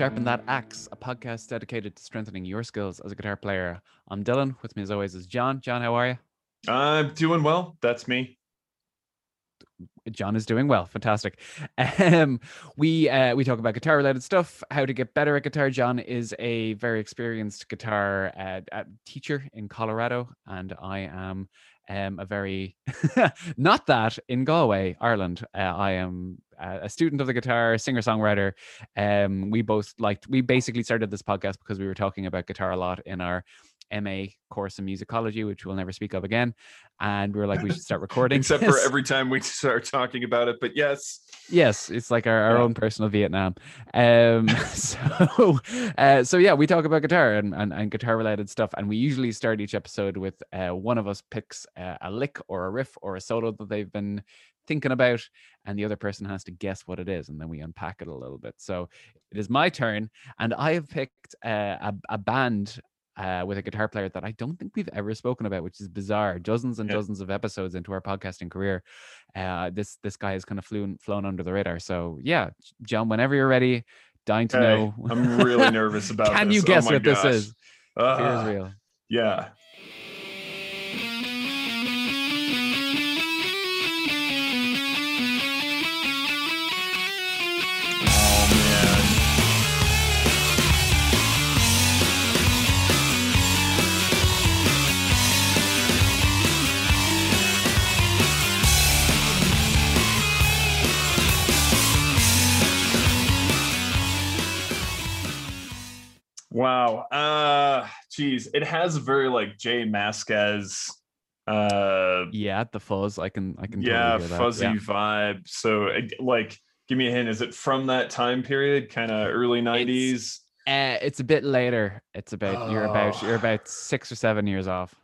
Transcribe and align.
Sharpen 0.00 0.24
That 0.24 0.42
Axe, 0.48 0.88
a 0.92 0.96
podcast 0.96 1.48
dedicated 1.48 1.94
to 1.94 2.02
strengthening 2.02 2.46
your 2.46 2.62
skills 2.62 3.00
as 3.00 3.12
a 3.12 3.14
guitar 3.14 3.36
player. 3.36 3.82
I'm 4.08 4.24
Dylan. 4.24 4.56
With 4.62 4.74
me, 4.74 4.82
as 4.82 4.90
always, 4.90 5.14
is 5.14 5.26
John. 5.26 5.60
John, 5.60 5.82
how 5.82 5.94
are 5.94 6.08
you? 6.08 6.18
I'm 6.68 7.12
doing 7.12 7.42
well. 7.42 7.76
That's 7.82 8.08
me. 8.08 8.38
John 10.10 10.36
is 10.36 10.46
doing 10.46 10.68
well. 10.68 10.86
Fantastic. 10.86 11.38
Um, 11.98 12.40
we 12.78 13.10
uh, 13.10 13.34
we 13.34 13.44
talk 13.44 13.58
about 13.58 13.74
guitar 13.74 13.98
related 13.98 14.22
stuff, 14.22 14.62
how 14.70 14.86
to 14.86 14.94
get 14.94 15.12
better 15.12 15.36
at 15.36 15.42
guitar. 15.42 15.68
John 15.68 15.98
is 15.98 16.34
a 16.38 16.72
very 16.74 16.98
experienced 16.98 17.68
guitar 17.68 18.32
uh, 18.38 18.60
uh, 18.72 18.84
teacher 19.04 19.46
in 19.52 19.68
Colorado, 19.68 20.30
and 20.46 20.74
I 20.80 21.00
am 21.00 21.50
um, 21.90 22.20
a 22.20 22.24
very 22.24 22.76
not 23.56 23.86
that 23.86 24.18
in 24.28 24.44
Galway, 24.44 24.96
Ireland. 25.00 25.44
Uh, 25.52 25.58
I 25.58 25.92
am 25.92 26.38
a 26.58 26.88
student 26.88 27.20
of 27.20 27.26
the 27.26 27.32
guitar, 27.34 27.76
singer 27.78 28.00
songwriter. 28.00 28.52
Um, 28.96 29.50
we 29.50 29.62
both 29.62 29.92
liked. 29.98 30.28
We 30.28 30.40
basically 30.40 30.84
started 30.84 31.10
this 31.10 31.22
podcast 31.22 31.58
because 31.58 31.78
we 31.78 31.86
were 31.86 31.94
talking 31.94 32.26
about 32.26 32.46
guitar 32.46 32.70
a 32.70 32.76
lot 32.76 33.00
in 33.06 33.20
our 33.20 33.44
MA 33.92 34.26
course 34.50 34.78
in 34.78 34.86
musicology, 34.86 35.46
which 35.46 35.64
we'll 35.64 35.76
never 35.76 35.92
speak 35.92 36.14
of 36.14 36.24
again. 36.24 36.54
And 37.00 37.34
we 37.34 37.40
were 37.40 37.46
like, 37.46 37.62
we 37.62 37.70
should 37.70 37.82
start 37.82 38.00
recording. 38.02 38.38
Except 38.38 38.64
for 38.64 38.78
every 38.80 39.02
time 39.02 39.30
we 39.30 39.40
start 39.40 39.84
talking 39.84 40.24
about 40.24 40.48
it. 40.48 40.56
But 40.60 40.76
yes. 40.76 41.20
Yes, 41.48 41.90
it's 41.90 42.10
like 42.10 42.26
our, 42.26 42.42
our 42.42 42.56
yeah. 42.56 42.62
own 42.62 42.74
personal 42.74 43.08
Vietnam. 43.08 43.54
Um, 43.94 44.48
so, 44.74 45.58
uh, 45.96 46.22
so 46.24 46.36
yeah, 46.36 46.54
we 46.54 46.66
talk 46.66 46.84
about 46.84 47.02
guitar 47.02 47.34
and, 47.34 47.54
and, 47.54 47.72
and, 47.72 47.90
guitar 47.90 48.16
related 48.16 48.48
stuff. 48.50 48.70
And 48.76 48.88
we 48.88 48.96
usually 48.96 49.32
start 49.32 49.60
each 49.60 49.74
episode 49.74 50.16
with 50.16 50.42
uh, 50.52 50.68
one 50.68 50.98
of 50.98 51.08
us 51.08 51.22
picks 51.30 51.66
uh, 51.76 51.96
a 52.02 52.10
lick 52.10 52.38
or 52.48 52.66
a 52.66 52.70
riff 52.70 52.96
or 53.02 53.16
a 53.16 53.20
solo 53.20 53.52
that 53.52 53.68
they've 53.68 53.90
been 53.90 54.22
thinking 54.66 54.92
about 54.92 55.20
and 55.64 55.76
the 55.76 55.84
other 55.84 55.96
person 55.96 56.24
has 56.24 56.44
to 56.44 56.52
guess 56.52 56.82
what 56.82 57.00
it 57.00 57.08
is 57.08 57.28
and 57.28 57.40
then 57.40 57.48
we 57.48 57.58
unpack 57.58 57.96
it 58.00 58.06
a 58.06 58.14
little 58.14 58.38
bit 58.38 58.54
so 58.56 58.88
it 59.32 59.38
is 59.38 59.50
my 59.50 59.68
turn 59.68 60.08
and 60.38 60.54
i 60.54 60.74
have 60.74 60.88
picked 60.88 61.34
uh, 61.44 61.76
a, 61.80 61.94
a 62.10 62.18
band 62.18 62.78
uh, 63.20 63.44
with 63.44 63.58
a 63.58 63.62
guitar 63.62 63.86
player 63.86 64.08
that 64.08 64.24
I 64.24 64.30
don't 64.32 64.58
think 64.58 64.74
we've 64.74 64.88
ever 64.94 65.14
spoken 65.14 65.44
about, 65.44 65.62
which 65.62 65.78
is 65.80 65.88
bizarre. 65.88 66.38
Dozens 66.38 66.78
and 66.78 66.88
yeah. 66.88 66.96
dozens 66.96 67.20
of 67.20 67.30
episodes 67.30 67.74
into 67.74 67.92
our 67.92 68.00
podcasting 68.00 68.50
career, 68.50 68.82
uh, 69.36 69.70
this 69.70 69.98
this 70.02 70.16
guy 70.16 70.32
has 70.32 70.46
kind 70.46 70.58
of 70.58 70.64
flown 70.64 70.96
flown 70.96 71.26
under 71.26 71.42
the 71.42 71.52
radar. 71.52 71.78
So 71.78 72.18
yeah, 72.22 72.50
John, 72.82 73.10
whenever 73.10 73.34
you're 73.34 73.46
ready, 73.46 73.84
dying 74.24 74.48
to 74.48 74.56
hey, 74.56 74.62
know. 74.62 74.94
I'm 75.10 75.36
really 75.38 75.70
nervous 75.70 76.10
about. 76.14 76.32
Can 76.32 76.48
this. 76.48 76.56
you 76.56 76.62
guess 76.62 76.86
oh 76.86 76.94
what 76.94 77.02
gosh. 77.02 77.22
this 77.22 77.34
is? 77.34 77.54
Uh, 77.94 78.44
real. 78.48 78.72
Yeah. 79.10 79.48
Wow. 106.60 107.06
Uh 107.10 107.88
geez. 108.12 108.48
It 108.52 108.64
has 108.64 108.96
very 108.96 109.28
like 109.28 109.56
J 109.56 109.84
Mascis 109.84 110.90
uh 111.46 112.26
yeah, 112.32 112.64
the 112.70 112.78
fuzz. 112.78 113.18
I 113.18 113.30
can 113.30 113.56
I 113.58 113.66
can 113.66 113.80
yeah, 113.80 114.18
totally 114.18 114.28
fuzzy 114.28 114.66
yeah. 114.66 114.74
vibe. 114.74 115.48
So 115.48 115.88
like 116.18 116.58
give 116.86 116.98
me 116.98 117.08
a 117.08 117.10
hint. 117.10 117.30
Is 117.30 117.40
it 117.40 117.54
from 117.54 117.86
that 117.86 118.10
time 118.10 118.42
period, 118.42 118.90
kind 118.90 119.10
of 119.10 119.28
early 119.28 119.62
90s? 119.62 120.12
It's, 120.12 120.40
uh, 120.66 120.98
it's 121.00 121.20
a 121.20 121.24
bit 121.24 121.44
later. 121.44 122.02
It's 122.12 122.34
about 122.34 122.68
oh. 122.68 122.70
you're 122.70 122.84
about 122.84 123.22
you're 123.22 123.36
about 123.36 123.66
six 123.66 124.12
or 124.12 124.16
seven 124.16 124.46
years 124.46 124.68
off. 124.68 124.94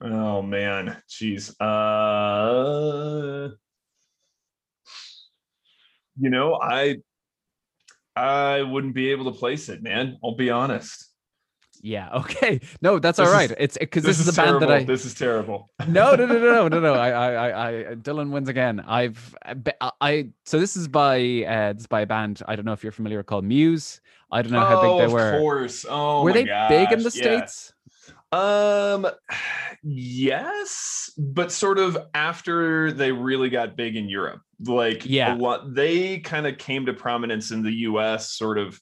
Oh 0.00 0.42
man, 0.42 1.00
jeez. 1.08 1.54
Uh 1.60 3.50
you 6.18 6.30
know, 6.30 6.58
I 6.60 6.96
I 8.16 8.62
wouldn't 8.62 8.94
be 8.94 9.10
able 9.10 9.32
to 9.32 9.38
place 9.38 9.68
it, 9.68 9.82
man. 9.82 10.18
I'll 10.22 10.36
be 10.36 10.50
honest. 10.50 11.10
Yeah. 11.84 12.08
Okay. 12.24 12.60
No, 12.80 12.98
that's 12.98 13.18
this 13.18 13.28
all 13.28 13.32
right. 13.32 13.50
Is, 13.50 13.56
it's 13.58 13.78
because 13.78 14.02
this, 14.02 14.16
this, 14.16 14.26
is, 14.26 14.38
a 14.38 14.42
band 14.42 14.62
that 14.62 14.70
I. 14.70 14.84
This 14.84 15.04
is 15.04 15.14
terrible. 15.14 15.70
No, 15.86 16.14
no, 16.14 16.24
no, 16.24 16.38
no, 16.38 16.68
no, 16.68 16.68
no, 16.68 16.80
no. 16.80 16.94
I, 17.00 17.10
I, 17.10 17.68
I, 17.68 17.72
Dylan 17.96 18.30
wins 18.30 18.48
again. 18.48 18.80
I've, 18.80 19.36
I. 20.00 20.30
So 20.46 20.58
this 20.58 20.76
is 20.76 20.88
by, 20.88 21.44
uh, 21.46 21.74
this 21.74 21.82
is 21.82 21.86
by 21.86 22.00
a 22.00 22.06
band. 22.06 22.42
I 22.48 22.56
don't 22.56 22.64
know 22.64 22.72
if 22.72 22.82
you're 22.82 22.92
familiar 22.92 23.22
called 23.22 23.44
Muse. 23.44 24.00
I 24.32 24.40
don't 24.40 24.52
know 24.52 24.60
how 24.60 24.80
oh, 24.80 24.98
big 24.98 25.08
they 25.08 25.12
were. 25.12 25.34
Of 25.34 25.40
course. 25.40 25.84
Oh, 25.88 26.22
were 26.22 26.32
they 26.32 26.44
gosh. 26.44 26.70
big 26.70 26.92
in 26.92 27.00
the 27.00 27.12
yeah. 27.14 27.38
states? 27.38 27.73
Um, 28.34 29.06
yes, 29.84 31.12
but 31.16 31.52
sort 31.52 31.78
of 31.78 31.96
after 32.14 32.90
they 32.90 33.12
really 33.12 33.48
got 33.48 33.76
big 33.76 33.94
in 33.94 34.08
Europe. 34.08 34.40
Like, 34.64 35.06
yeah, 35.06 35.34
a 35.34 35.36
lot, 35.36 35.72
they 35.72 36.18
kind 36.18 36.46
of 36.46 36.58
came 36.58 36.86
to 36.86 36.94
prominence 36.94 37.52
in 37.52 37.62
the 37.62 37.72
U.S. 37.72 38.32
Sort 38.32 38.58
of, 38.58 38.80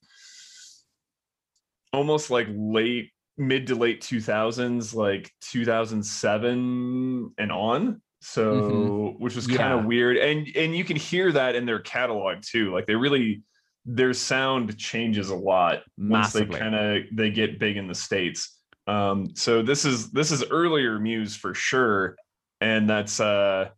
almost 1.93 2.31
like 2.31 2.47
late, 2.51 3.11
mid 3.37 3.67
to 3.67 3.75
late 3.75 4.01
two 4.01 4.23
thousands, 4.23 4.95
like 4.95 5.31
two 5.43 5.67
thousand 5.67 6.03
seven 6.03 7.35
and 7.37 7.53
on. 7.53 8.01
So, 8.21 8.55
mm-hmm. 8.55 9.23
which 9.23 9.37
was 9.37 9.47
kind 9.47 9.75
of 9.75 9.81
yeah. 9.81 9.87
weird, 9.87 10.17
and 10.17 10.49
and 10.57 10.75
you 10.75 10.85
can 10.85 10.97
hear 10.97 11.31
that 11.31 11.57
in 11.57 11.67
their 11.67 11.81
catalog 11.81 12.39
too. 12.41 12.73
Like 12.73 12.87
they 12.87 12.95
really 12.95 13.43
their 13.85 14.15
sound 14.15 14.79
changes 14.79 15.29
a 15.29 15.37
lot 15.37 15.81
Massively. 15.99 16.47
once 16.47 16.55
they 16.55 16.59
kind 16.59 16.75
of 16.75 17.03
they 17.13 17.31
get 17.31 17.59
big 17.59 17.77
in 17.77 17.89
the 17.89 17.95
states 17.95 18.62
um 18.87 19.29
so 19.35 19.63
this 19.63 19.85
is 19.85 20.11
this 20.11 20.33
is 20.33 20.45
earlier 20.51 20.99
muse 20.99 21.37
for 21.37 21.55
sure 21.55 22.17
and 22.61 22.89
that's 22.89 23.21
uh 23.21 23.69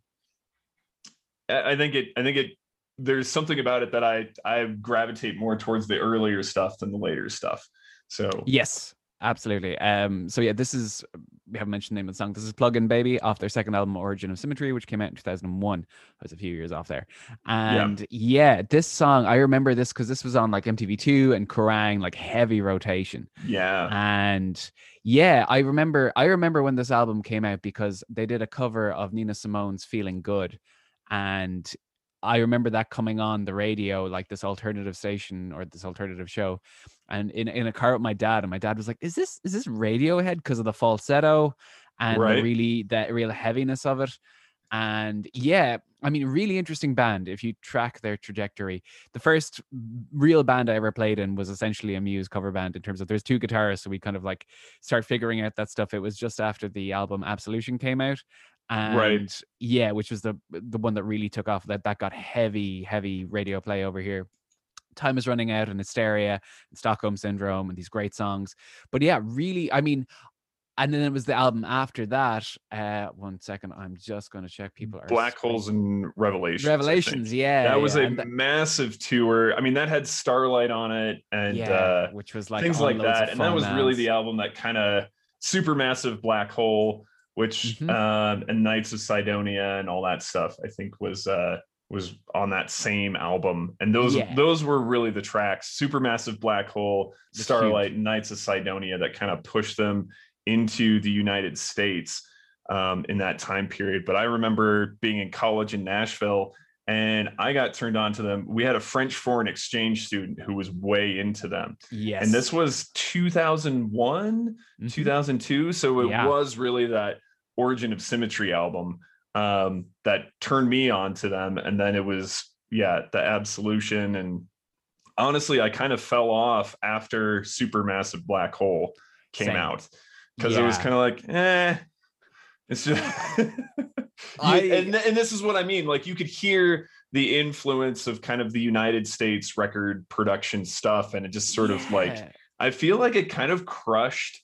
i 1.49 1.75
think 1.75 1.93
it 1.93 2.07
i 2.17 2.23
think 2.23 2.37
it 2.37 2.51
there's 2.97 3.27
something 3.27 3.59
about 3.59 3.83
it 3.83 3.91
that 3.91 4.03
i 4.03 4.27
i 4.45 4.65
gravitate 4.65 5.37
more 5.37 5.57
towards 5.57 5.87
the 5.87 5.97
earlier 5.97 6.41
stuff 6.41 6.77
than 6.79 6.91
the 6.91 6.97
later 6.97 7.29
stuff. 7.29 7.67
So 8.07 8.29
yes 8.45 8.93
absolutely. 9.21 9.77
Um 9.79 10.29
so 10.29 10.41
yeah 10.41 10.53
this 10.53 10.73
is 10.73 11.03
we 11.51 11.59
haven't 11.59 11.71
mentioned 11.71 11.95
the 11.95 11.99
name 11.99 12.09
of 12.09 12.15
the 12.15 12.17
song. 12.17 12.33
This 12.33 12.43
is 12.43 12.53
plug-in 12.53 12.87
baby 12.87 13.19
off 13.19 13.39
their 13.39 13.49
second 13.49 13.75
album 13.75 13.95
origin 13.97 14.31
of 14.31 14.39
symmetry 14.39 14.73
which 14.73 14.87
came 14.87 15.01
out 15.01 15.09
in 15.09 15.15
2001 15.15 15.85
i 15.89 16.23
was 16.23 16.31
a 16.31 16.35
few 16.35 16.53
years 16.53 16.71
off 16.71 16.87
there. 16.87 17.07
And 17.45 17.99
yeah, 18.09 18.55
yeah 18.57 18.61
this 18.69 18.87
song 18.87 19.25
i 19.25 19.35
remember 19.35 19.75
this 19.75 19.93
because 19.93 20.07
this 20.07 20.23
was 20.23 20.35
on 20.35 20.51
like 20.51 20.65
mtv2 20.65 21.35
and 21.35 21.47
kerrang! 21.47 22.01
Like 22.01 22.15
heavy 22.15 22.61
rotation. 22.61 23.29
Yeah. 23.45 23.89
And 23.91 24.71
yeah 25.03 25.45
i 25.47 25.59
remember 25.59 26.11
i 26.15 26.25
remember 26.25 26.63
when 26.63 26.75
this 26.75 26.89
album 26.91 27.21
came 27.21 27.45
out 27.45 27.61
because 27.61 28.03
they 28.09 28.25
did 28.25 28.41
a 28.41 28.47
cover 28.47 28.91
of 28.91 29.13
nina 29.13 29.35
simone's 29.35 29.85
feeling 29.85 30.21
good. 30.21 30.59
And 31.11 31.71
I 32.25 32.37
remember 32.37 32.69
that 32.71 32.89
coming 32.89 33.19
on 33.19 33.45
the 33.45 33.53
radio, 33.53 34.05
like 34.05 34.27
this 34.27 34.43
alternative 34.43 34.97
station 34.97 35.51
or 35.53 35.65
this 35.65 35.85
alternative 35.85 36.29
show, 36.29 36.61
and 37.09 37.31
in, 37.31 37.47
in 37.47 37.67
a 37.67 37.71
car 37.71 37.93
with 37.93 38.01
my 38.01 38.13
dad, 38.13 38.43
and 38.43 38.51
my 38.51 38.57
dad 38.57 38.77
was 38.77 38.87
like, 38.87 38.97
"Is 39.01 39.15
this 39.15 39.39
is 39.43 39.53
this 39.53 39.67
Radiohead 39.67 40.37
because 40.37 40.59
of 40.59 40.65
the 40.65 40.73
falsetto 40.73 41.55
and 41.99 42.19
right. 42.19 42.35
the 42.35 42.41
really 42.41 42.83
that 42.83 43.13
real 43.13 43.29
heaviness 43.29 43.85
of 43.85 44.01
it?" 44.01 44.11
And 44.71 45.29
yeah, 45.33 45.77
I 46.03 46.09
mean, 46.09 46.25
really 46.25 46.57
interesting 46.57 46.93
band 46.93 47.27
if 47.27 47.43
you 47.43 47.53
track 47.61 48.01
their 48.01 48.17
trajectory. 48.17 48.83
The 49.13 49.19
first 49.19 49.61
real 50.13 50.43
band 50.43 50.69
I 50.69 50.75
ever 50.75 50.91
played 50.91 51.17
in 51.17 51.35
was 51.35 51.49
essentially 51.49 51.95
a 51.95 52.01
Muse 52.01 52.27
cover 52.27 52.51
band 52.51 52.75
in 52.75 52.81
terms 52.81 53.01
of 53.01 53.07
there's 53.07 53.23
two 53.23 53.39
guitarists, 53.39 53.79
so 53.79 53.89
we 53.89 53.99
kind 53.99 54.15
of 54.15 54.23
like 54.23 54.45
start 54.81 55.05
figuring 55.05 55.41
out 55.41 55.55
that 55.55 55.69
stuff. 55.69 55.93
It 55.93 55.99
was 55.99 56.17
just 56.17 56.39
after 56.39 56.67
the 56.67 56.93
album 56.93 57.23
Absolution 57.23 57.77
came 57.77 58.01
out, 58.01 58.21
and 58.69 58.97
right. 58.97 59.41
yeah 59.59 59.91
which 59.91 60.09
was 60.09 60.21
the 60.21 60.35
the 60.49 60.77
one 60.77 60.95
that 60.95 61.03
really 61.03 61.29
took 61.29 61.47
off 61.47 61.65
that 61.67 61.83
that 61.83 61.99
got 61.99 62.13
heavy 62.13 62.83
heavy 62.83 63.25
radio 63.25 63.61
play 63.61 63.83
over 63.83 63.99
here. 63.99 64.27
Time 64.95 65.17
is 65.17 65.27
running 65.27 65.51
out 65.51 65.67
and 65.67 65.79
hysteria 65.79 66.39
and 66.69 66.77
stockholm 66.77 67.17
syndrome 67.17 67.69
and 67.69 67.77
these 67.77 67.89
great 67.89 68.15
songs. 68.15 68.55
But 68.91 69.01
yeah 69.01 69.19
really 69.21 69.71
i 69.71 69.81
mean 69.81 70.07
and 70.77 70.93
then 70.93 71.01
it 71.01 71.11
was 71.11 71.25
the 71.25 71.33
album 71.33 71.63
after 71.63 72.05
that 72.05 72.45
uh 72.71 73.07
one 73.15 73.39
second 73.39 73.73
i'm 73.77 73.95
just 73.97 74.29
going 74.31 74.43
to 74.43 74.49
check 74.49 74.73
people 74.73 74.99
are 74.99 75.07
black 75.07 75.37
holes 75.37 75.67
and 75.69 76.11
revelations 76.15 76.65
revelations 76.65 77.33
yeah 77.33 77.63
that 77.63 77.79
was 77.79 77.95
yeah. 77.95 78.03
a 78.03 78.15
that, 78.15 78.27
massive 78.27 78.97
tour. 78.99 79.55
I 79.55 79.61
mean 79.61 79.75
that 79.75 79.89
had 79.89 80.07
starlight 80.07 80.71
on 80.71 80.91
it 80.91 81.21
and 81.31 81.57
yeah, 81.57 81.71
uh 81.71 82.09
which 82.11 82.33
was 82.33 82.51
like 82.51 82.61
things 82.61 82.79
like 82.79 82.97
that 82.99 83.29
and 83.29 83.39
that 83.39 83.53
was 83.53 83.65
really 83.69 83.95
the 83.95 84.09
album 84.09 84.37
that 84.37 84.55
kind 84.55 84.77
of 84.77 85.05
super 85.39 85.75
massive 85.75 86.21
black 86.21 86.51
hole 86.51 87.05
which 87.35 87.77
Mhm. 87.79 87.89
um, 87.89 88.43
and 88.47 88.63
Knights 88.63 88.91
of 88.93 88.99
Cydonia 88.99 89.77
and 89.79 89.89
all 89.89 90.01
that 90.03 90.23
stuff 90.23 90.55
I 90.63 90.69
think 90.69 90.99
was 90.99 91.27
uh 91.27 91.59
was 91.89 92.17
on 92.33 92.49
that 92.49 92.71
same 92.71 93.15
album 93.15 93.75
and 93.79 93.93
those 93.93 94.15
Yeah. 94.15 94.33
those 94.33 94.63
were 94.63 94.81
really 94.81 95.11
the 95.11 95.21
tracks 95.21 95.77
Supermassive 95.79 96.39
Black 96.39 96.67
Hole 96.69 97.13
Starlight 97.33 97.91
and 97.91 98.03
Knights 98.03 98.31
of 98.31 98.39
Cydonia 98.39 98.97
that 98.97 99.13
kind 99.13 99.31
of 99.31 99.43
pushed 99.43 99.77
them 99.77 100.07
into 100.47 100.99
the 101.01 101.11
United 101.11 101.57
States 101.57 102.27
um, 102.71 103.05
in 103.07 103.19
that 103.19 103.37
time 103.37 103.67
period 103.67 104.03
but 104.05 104.15
I 104.15 104.23
remember 104.23 104.97
being 105.01 105.19
in 105.19 105.29
college 105.31 105.73
in 105.75 105.83
Nashville 105.83 106.55
and 106.87 107.29
I 107.39 107.53
got 107.53 107.73
turned 107.73 107.97
on 107.97 108.13
to 108.13 108.21
them. 108.21 108.45
We 108.47 108.63
had 108.63 108.75
a 108.75 108.79
French 108.79 109.15
foreign 109.15 109.47
exchange 109.47 110.05
student 110.05 110.39
who 110.39 110.53
was 110.53 110.69
way 110.69 111.17
into 111.17 111.47
them. 111.47 111.77
Yes. 111.91 112.23
And 112.23 112.31
this 112.31 112.53
was 112.53 112.89
2001, 112.93 114.55
Mhm. 114.81 114.91
2002. 114.91 115.71
So 115.71 116.01
it 116.01 116.09
Yeah. 116.09 116.27
was 116.27 116.57
really 116.59 116.85
that 116.87 117.17
Origin 117.57 117.93
of 117.93 118.01
Symmetry 118.01 118.53
album 118.53 118.99
um, 119.33 119.85
that 120.03 120.27
turned 120.39 120.69
me 120.69 120.89
on 120.89 121.13
to 121.15 121.29
them. 121.29 121.57
And 121.57 121.79
then 121.79 121.95
it 121.95 122.03
was, 122.03 122.49
yeah, 122.71 123.01
the 123.11 123.19
Absolution. 123.19 124.15
And 124.15 124.45
honestly, 125.17 125.61
I 125.61 125.69
kind 125.69 125.93
of 125.93 126.01
fell 126.01 126.29
off 126.29 126.75
after 126.81 127.41
Supermassive 127.41 128.23
Black 128.25 128.55
Hole 128.55 128.93
came 129.33 129.47
Same. 129.47 129.55
out 129.55 129.87
because 130.37 130.57
it 130.57 130.63
was 130.63 130.77
kind 130.77 130.93
of 130.93 130.99
like, 130.99 131.27
eh. 131.29 131.77
It's 132.67 132.85
just, 132.85 133.03
I- 134.39 134.61
and, 134.61 134.95
and 134.95 135.15
this 135.15 135.31
is 135.31 135.43
what 135.43 135.55
I 135.55 135.63
mean. 135.63 135.85
Like 135.85 136.07
you 136.07 136.15
could 136.15 136.27
hear 136.27 136.89
the 137.11 137.37
influence 137.37 138.07
of 138.07 138.21
kind 138.21 138.41
of 138.41 138.51
the 138.51 138.59
United 138.59 139.07
States 139.07 139.57
record 139.57 140.07
production 140.09 140.65
stuff, 140.65 141.13
and 141.13 141.25
it 141.25 141.29
just 141.29 141.53
sort 141.53 141.71
of 141.71 141.91
like 141.91 142.33
I 142.59 142.71
feel 142.71 142.97
like 142.97 143.15
it 143.15 143.29
kind 143.29 143.51
of 143.51 143.65
crushed 143.65 144.41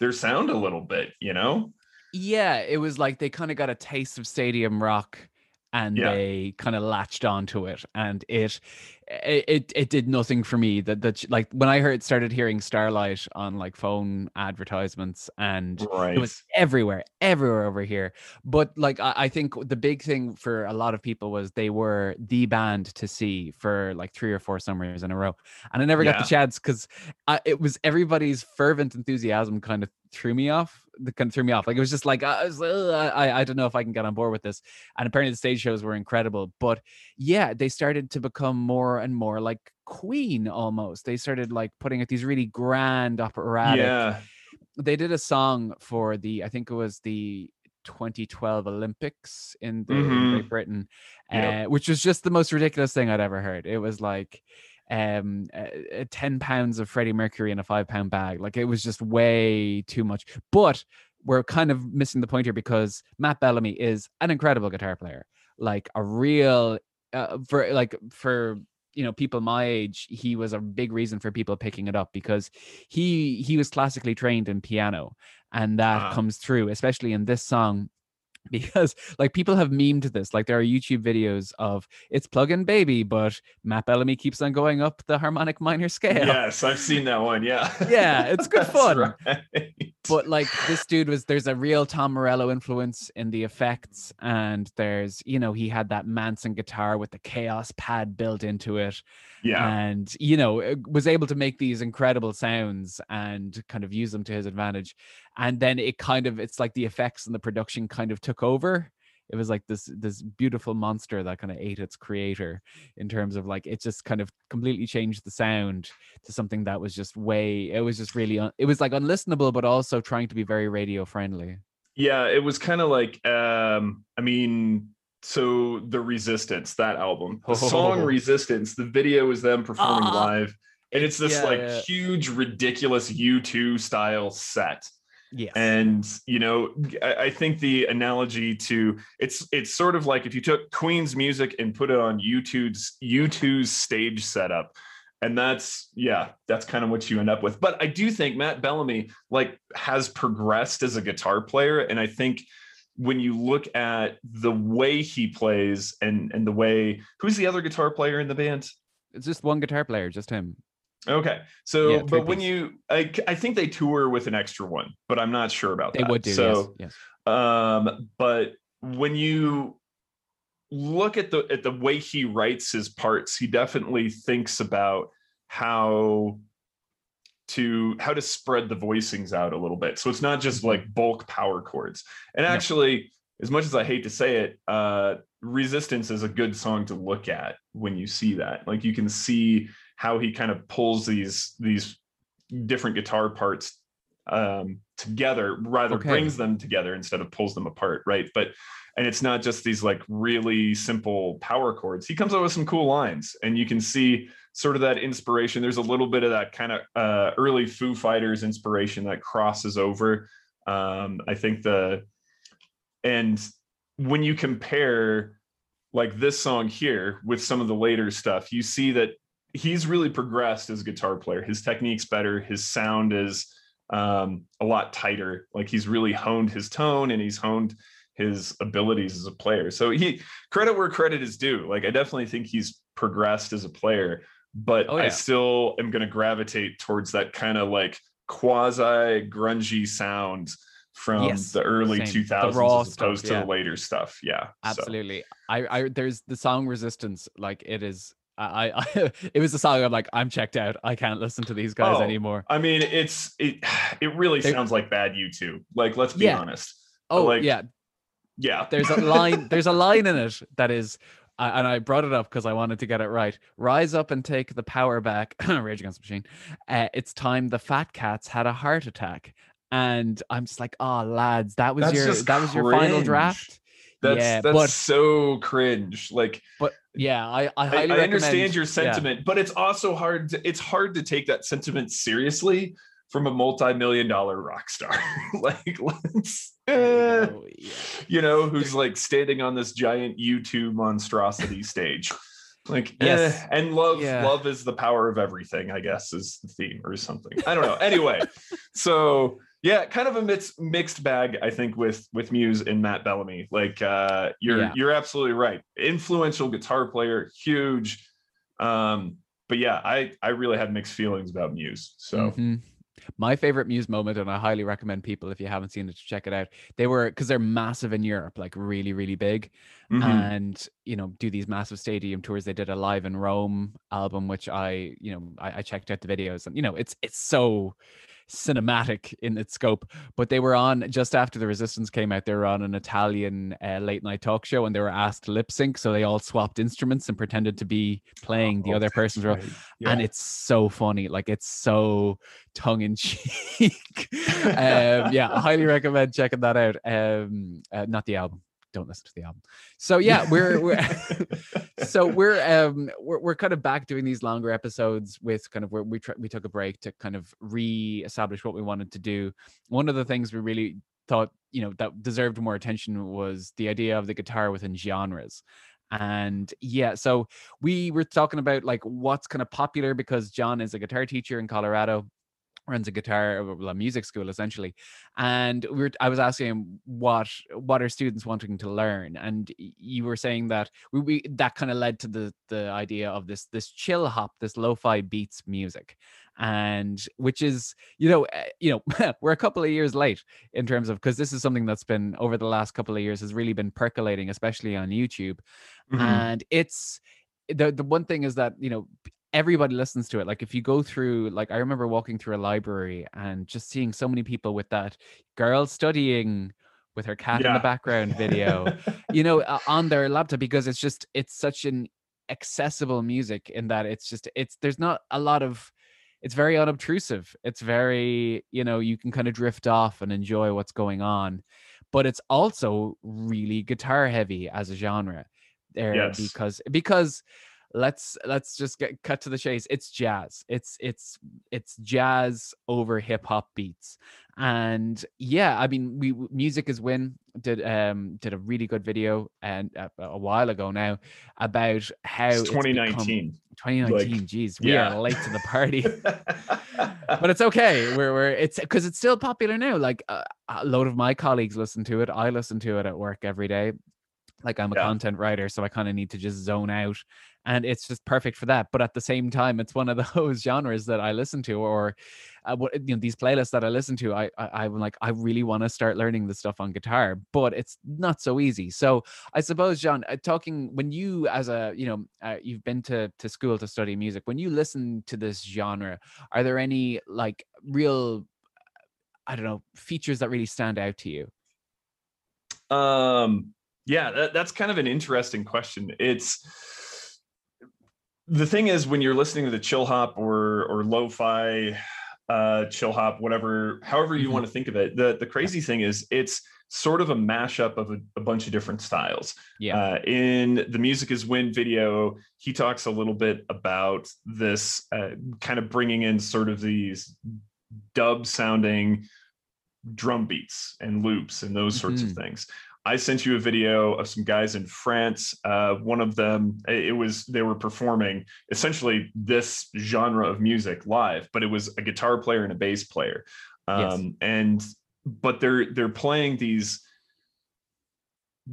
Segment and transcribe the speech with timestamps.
[0.00, 1.72] their sound a little bit, you know?
[2.12, 5.28] Yeah, it was like they kind of got a taste of stadium rock
[5.72, 6.02] and Yeah.
[6.02, 8.58] they kind of latched onto it and it
[9.06, 13.28] it it, did nothing for me that that like when I heard started hearing Starlight
[13.36, 16.16] on like phone advertisements and Right.
[16.16, 18.12] it was everywhere everywhere over here
[18.44, 21.70] but like I, I think the big thing for a lot of people was they
[21.70, 25.36] were the band to see for like three or four summers in a row
[25.72, 26.88] and i never got the chance because
[27.28, 31.44] uh, it was everybody's fervent enthusiasm kind of threw me off the kind of threw
[31.44, 33.74] me off like it was just like I, was, "Ugh, I, I don't know if
[33.74, 34.62] i can get on board with this
[34.98, 36.80] and apparently the stage shows were incredible but
[37.16, 42.00] yeah they started to become more and more like queen almost they started like putting
[42.00, 44.20] out these really grand operatic yeah.
[44.76, 47.50] they did a song for the I think it was the
[47.84, 50.32] 2012 Olympics in, the, Mhm.
[50.32, 50.88] Great Britain,
[51.32, 51.66] Yep.
[51.66, 53.66] uh, which was just the most ridiculous thing I'd ever heard.
[53.66, 54.42] It was like
[54.90, 58.40] um uh, uh, 10 pounds of Freddie Mercury in a five pound bag.
[58.40, 60.24] Like it was just way too much.
[60.52, 60.84] But
[61.24, 65.26] we're kind of missing the point here because Matt Bellamy is an incredible guitar player.
[65.58, 66.78] Like a real
[67.12, 68.56] uh, for like for
[68.94, 72.12] you know people my age he was a big reason for people picking it up
[72.12, 72.50] because
[72.88, 75.14] he he was classically trained in piano.
[75.52, 76.12] And that Ah.
[76.14, 77.90] comes through especially in this song
[78.50, 83.02] because like people have memed this like there are youtube videos of it's plug-in baby
[83.02, 87.20] but matt bellamy keeps on going up the harmonic minor scale Yes, I've seen that
[87.20, 87.42] one.
[87.42, 87.72] Yeah.
[87.88, 89.14] Yeah, it's good fun.
[89.26, 89.38] right.
[90.08, 94.70] but like this dude was there's a real Tom Morello influence in the effects, and
[94.76, 99.02] there's you know he had that Manson guitar with the Kaoss pad built into it,
[99.42, 99.68] yeah.
[99.68, 104.10] and you know uh, was able to make these incredible sounds and kind of use
[104.12, 104.96] them to his advantage,
[105.36, 108.42] and then it kind of it's like the effects and the production kind of took
[108.42, 108.90] over.
[109.32, 112.60] It was like this this beautiful monster that kind of ate its creator
[112.96, 115.88] in terms of like it just kind of completely changed the sound
[116.24, 119.52] to something that was just way it was just really un, it was like unlistenable
[119.52, 121.56] but also trying to be very radio friendly
[121.96, 124.88] Yeah, it was kind of like um I mean
[125.22, 127.40] so the Resistance that album.
[127.46, 128.04] The song Oh.
[128.06, 130.24] Resistance, the video is them performing Ah.
[130.26, 130.56] live
[130.92, 131.80] and it's this Yeah, like yeah.
[131.82, 134.82] huge ridiculous U2 style set.
[135.32, 140.26] Yes And you know, I, I think the analogy to it's it's sort of like
[140.26, 144.72] if you took Queen's music and put it on YouTube's U2's stage setup.
[145.22, 147.60] And that's yeah, that's kind of what you end up with.
[147.60, 151.80] But I do think Matt Bellamy like has progressed as a guitar player.
[151.80, 152.42] And I think
[152.96, 157.60] when you look at the way he plays and and the way who's the other
[157.60, 158.68] guitar player in the band?
[159.12, 160.56] it's just one guitar player just him
[161.08, 161.40] Okay.
[161.64, 165.18] So, Yeah, but when you, I, I think they tour with an extra one, but
[165.18, 166.06] I'm not sure about they that.
[166.06, 166.94] They would do So, yes
[167.26, 169.78] um, but when you
[170.70, 175.10] look at the at the way he writes his parts, he definitely thinks about
[175.48, 176.38] how
[177.48, 179.98] to how to spread the voicings out a little bit.
[179.98, 182.04] So it's not just like bulk power chords.
[182.34, 182.52] And No.
[182.52, 183.10] actually,
[183.42, 186.94] as much as I hate to say it, uh, Resistance is a good song to
[186.94, 188.68] look at when you see that.
[188.68, 189.68] Like you can see
[190.00, 191.98] how he kind of pulls these these
[192.64, 193.78] different guitar parts
[194.28, 196.08] um together rather Okay.
[196.08, 198.26] brings them together instead of pulls them apart right?
[198.32, 198.48] But
[198.96, 202.06] and it's not just these like really simple power chords.
[202.06, 205.60] He comes up with some cool lines and you can see sort of that inspiration.
[205.60, 209.76] There's a little bit of that kind of uh early foo fighters inspiration that crosses
[209.76, 210.30] over
[210.66, 212.02] um i think the
[213.04, 213.38] and
[213.96, 215.36] when you compare
[215.92, 219.10] like this song here with some of the later stuff you see that
[219.52, 221.42] he's really progressed as a guitar player.
[221.42, 222.40] His technique's better.
[222.40, 223.46] His sound is
[223.90, 225.48] um, a lot tighter.
[225.54, 227.74] Like he's really honed his tone and he's honed
[228.14, 229.70] his abilities as a player.
[229.70, 231.66] So he credit where credit is due.
[231.68, 234.22] Like i definitely think he's progressed as a player
[234.54, 239.86] but Oh, i still am going to gravitate towards that kind of like quasi grungy
[239.86, 240.50] sound
[240.92, 242.24] from Yes, the early same.
[242.24, 243.40] 2000s raw as opposed stuff, to yeah.
[243.40, 244.18] the later stuff.
[244.22, 244.52] Yeah so.
[244.64, 245.24] absolutely.
[245.48, 247.28] I, I there's the song resistance.
[247.38, 248.84] Like it is I, I
[249.34, 251.96] it was a song i'm like i'm checked out i can't listen to these guys
[251.98, 253.62] Oh, anymore I mean, it's it.
[254.00, 255.62] It really They- sounds like bad U2.
[255.74, 256.38] Like, let's be Yeah.
[256.38, 256.74] honest.
[257.10, 257.62] oh like- yeah
[258.38, 260.96] Yeah, there's a line there's a line in it that is
[261.38, 263.38] I, and I brought it up because I wanted to get it right.
[263.56, 265.34] Rise up and take the power back.
[265.48, 266.24] Rage Against the Machine.
[266.68, 269.32] Uh, it's time the fat cats had a heart attack,
[269.72, 273.59] and I'm just like, oh lads, that was That's your that was your final draft.
[274.02, 276.10] That's Yeah, that's but- so cringe.
[276.12, 278.70] Like But yeah, I I I, I understand your yeah.
[278.70, 280.30] sentiment, but it's also hard.
[280.30, 282.74] To, it's hard to take that sentiment seriously
[283.10, 284.92] from a multi-million dollar rock star.
[285.40, 287.70] like let's, eh, you yeah.
[288.08, 292.12] you know, who's like standing on this giant YouTube monstrosity stage.
[292.68, 293.34] Like Yes.
[293.42, 294.24] eh, and love, Yeah.
[294.26, 295.70] love is the power of everything.
[295.70, 297.38] I guess is the theme or something.
[297.46, 297.74] I don't know.
[297.74, 298.20] Anyway,
[298.74, 301.36] so yeah, kind of a mixed mixed bag.
[301.42, 303.48] I think with with Muse and Matt Bellamy.
[303.50, 304.72] Like uh, you're Yeah.
[304.74, 305.62] you're absolutely right.
[305.76, 308.06] Influential guitar player, huge.
[308.58, 311.94] Um, but yeah, I I really had mixed feelings about Muse.
[311.98, 312.62] So Mhm.
[313.18, 316.04] My favorite Muse moment, and I highly recommend people if you haven't seen it to
[316.04, 316.48] check it out.
[316.76, 319.50] They were because they're massive in Europe, like really, really big,
[319.90, 320.02] mhm.
[320.04, 322.44] and you know do these massive stadium tours.
[322.44, 326.00] They did a live in Rome album, which I you know I, I checked out
[326.02, 327.74] the videos, and you know it's it's so
[328.30, 329.90] cinematic in its scope.
[330.16, 332.24] But they were on just after the Resistance came out.
[332.24, 335.32] They were on an Italian uh, late night talk show, and they were asked to
[335.32, 335.78] lip sync.
[335.78, 339.24] So they all swapped instruments and pretended to be playing the Oh, other that's person's
[339.24, 339.44] role right.
[339.86, 342.18] and it's so funny like it's so
[342.54, 344.08] tongue in cheek
[344.44, 348.42] um yeah I highly recommend checking that out um uh, not the album
[348.72, 349.42] don't listen to the album.
[349.76, 350.86] So yeah we're we're
[351.84, 355.72] so we're um we're, we're kind of back doing these longer episodes with kind of
[355.72, 358.98] where we tr- we took a break to kind of re-establish what we wanted to
[358.98, 359.32] do.
[359.68, 360.76] One of the things we really
[361.08, 365.42] thought you know that deserved more attention was the idea of the guitar within genres.
[365.92, 367.26] And yeah so
[367.60, 371.40] we were talking about like what's kind of popular because john is a guitar teacher
[371.40, 372.06] in colorado
[372.70, 374.74] runs a guitar well, a music school essentially.
[375.16, 379.16] And we were i was asking him what what are students wanting to learn?
[379.16, 383.10] And you were saying that we, we that kind of led to the the idea
[383.10, 385.96] of this this chill hop this lo-fi beats music.
[386.38, 390.22] And which is you know uh, you know we're a couple of years late
[390.54, 393.20] in terms of because this is something that's been over the last couple of years
[393.20, 395.38] has really been percolating especially on youtube.
[395.92, 396.00] Mhm.
[396.00, 397.00] and it's
[397.48, 398.86] the the one thing is that you know
[399.32, 402.38] everybody listens to it like if you go through like i remember walking through a
[402.38, 404.96] library and just seeing so many people with that
[405.36, 406.52] girl studying
[406.96, 408.76] with her cat in the background video
[409.12, 411.86] you know uh, on their laptop because it's just it's such an
[412.28, 415.70] accessible music in that it's just it's there's not a lot of
[416.22, 420.52] it's very unobtrusive it's very you know you can kind of drift off and enjoy
[420.52, 421.42] what's going on
[421.92, 425.24] but it's also really guitar heavy as a genre
[425.74, 426.18] there Yes.
[426.18, 427.22] because because
[427.72, 431.18] let's let's just get cut to the chase it's jazz it's it's
[431.52, 433.96] it's jazz over hip hop beats
[434.38, 439.30] and yeah i mean we music is win did um did a really good video
[439.42, 440.98] and uh, a while ago now
[441.38, 443.34] about how It's it's become- 2019.
[443.56, 444.92] 2019 geez we yeah.
[444.94, 445.82] are late to the party
[447.20, 450.86] but it's okay we're, we're it's because it's still popular now like uh, a load
[450.86, 453.72] of my colleagues listen to it i listen to it at work every day
[454.44, 454.82] like i'm a Yeah.
[454.84, 456.96] content writer so i kind of need to just zone out
[457.46, 460.42] and it's just perfect for that but at the same time it's one of those
[460.42, 461.96] genres that i listen to or
[462.44, 465.10] uh, what you know these playlists that i listen to i, I i'm like i
[465.10, 469.02] really want to start learning the stuff on guitar but it's not so easy so
[469.34, 473.12] i suppose john uh, talking when you as a you know uh, you've been to
[473.18, 475.98] to school to study music when you listen to this genre
[476.32, 478.26] are there any like real
[479.26, 481.26] i don't know features that really stand out to you
[482.70, 483.52] Um,
[483.86, 485.92] yeah, that, that's kind of an interesting question.
[485.98, 486.46] It's
[488.30, 491.76] the thing is when you're listening to the chill hop or or lo-fi
[492.28, 494.32] uh chill hop, whatever, however you Mhm.
[494.32, 494.96] want to think of it.
[494.96, 498.52] The the crazy thing is it's sort of a mashup of a, a bunch of
[498.52, 499.34] different styles.
[499.58, 504.86] yeah Uh, in the Music is Win video, he talks a little bit about this
[504.92, 505.10] uh,
[505.40, 507.16] kind of bringing in sort of these
[507.96, 509.04] dub sounding
[509.96, 512.14] drum beats and loops and those sorts of Mhm.
[512.22, 512.46] things.
[512.84, 515.34] I sent you a video of some guys in France.
[515.44, 521.28] Uh, one of them, it was they were performing essentially this genre of music live,
[521.32, 523.24] but it was a guitar player and a bass player.
[523.68, 523.92] Yes.
[523.92, 524.64] Um, and
[525.04, 526.80] but they're they're playing these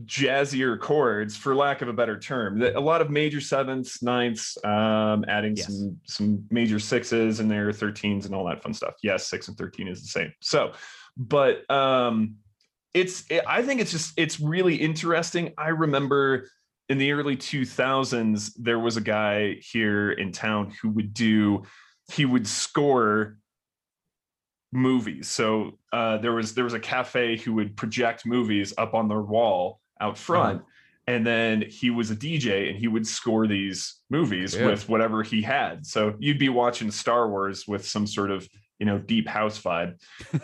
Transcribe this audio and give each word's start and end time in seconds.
jazzier 0.05 0.79
chords 0.79 1.35
for 1.35 1.55
lack 1.55 1.81
of 1.81 1.87
a 1.87 1.93
better 1.93 2.19
term 2.19 2.61
a 2.61 2.79
lot 2.79 3.01
of 3.01 3.09
major 3.09 3.41
sevenths 3.41 4.03
ninths 4.03 4.55
um 4.63 5.25
adding 5.27 5.55
Yes. 5.55 5.65
some 5.65 5.97
some 6.05 6.45
major 6.51 6.77
sixes 6.77 7.39
and 7.39 7.49
their 7.49 7.71
13s 7.71 8.25
and 8.25 8.35
all 8.35 8.45
that 8.45 8.61
fun 8.61 8.73
stuff 8.73 8.93
yes 9.01 9.27
six 9.27 9.47
and 9.47 9.57
13 9.57 9.87
is 9.87 10.01
the 10.01 10.07
same 10.07 10.31
so 10.39 10.73
but 11.15 11.67
um 11.71 12.35
it's 12.97 13.23
it, 13.29 13.43
i 13.47 13.61
think 13.61 13.79
it's 13.81 13.91
just 13.91 14.13
it's 14.17 14.39
really 14.39 14.75
interesting 14.75 15.53
i 15.57 15.69
remember 15.69 16.47
in 16.89 16.97
the 16.97 17.11
early 17.11 17.35
2000s 17.37 18.51
there 18.57 18.79
was 18.79 18.97
a 18.97 19.01
guy 19.01 19.55
here 19.61 20.11
in 20.11 20.31
town 20.31 20.73
who 20.81 20.89
would 20.89 21.13
do 21.13 21.63
he 22.11 22.25
would 22.25 22.47
score 22.47 23.37
movies 24.71 25.27
so 25.27 25.77
uh 25.93 26.17
there 26.17 26.33
was 26.33 26.53
there 26.53 26.63
was 26.63 26.73
a 26.73 26.79
cafe 26.79 27.37
who 27.37 27.53
would 27.53 27.75
project 27.77 28.25
movies 28.25 28.73
up 28.77 28.93
on 28.93 29.07
their 29.07 29.21
wall 29.21 29.79
out 30.01 30.17
front 30.17 30.61
and 31.09 31.25
then 31.25 31.61
he 31.61 31.89
was 31.89 32.11
a 32.11 32.15
DJ 32.17 32.69
and 32.69 32.77
he 32.77 32.89
would 32.89 33.07
score 33.07 33.47
these 33.47 34.01
movies 34.09 34.53
Yeah. 34.53 34.65
with 34.65 34.89
whatever 34.89 35.23
he 35.23 35.41
had. 35.41 35.85
So 35.85 36.15
you'd 36.19 36.37
be 36.37 36.49
watching 36.49 36.91
Star 36.91 37.29
Wars 37.29 37.65
with 37.65 37.87
some 37.87 38.05
sort 38.05 38.29
of 38.29 38.45
you 38.79 38.85
know 38.85 38.97
deep 38.97 39.27
house 39.27 39.61
vibe, 39.61 39.95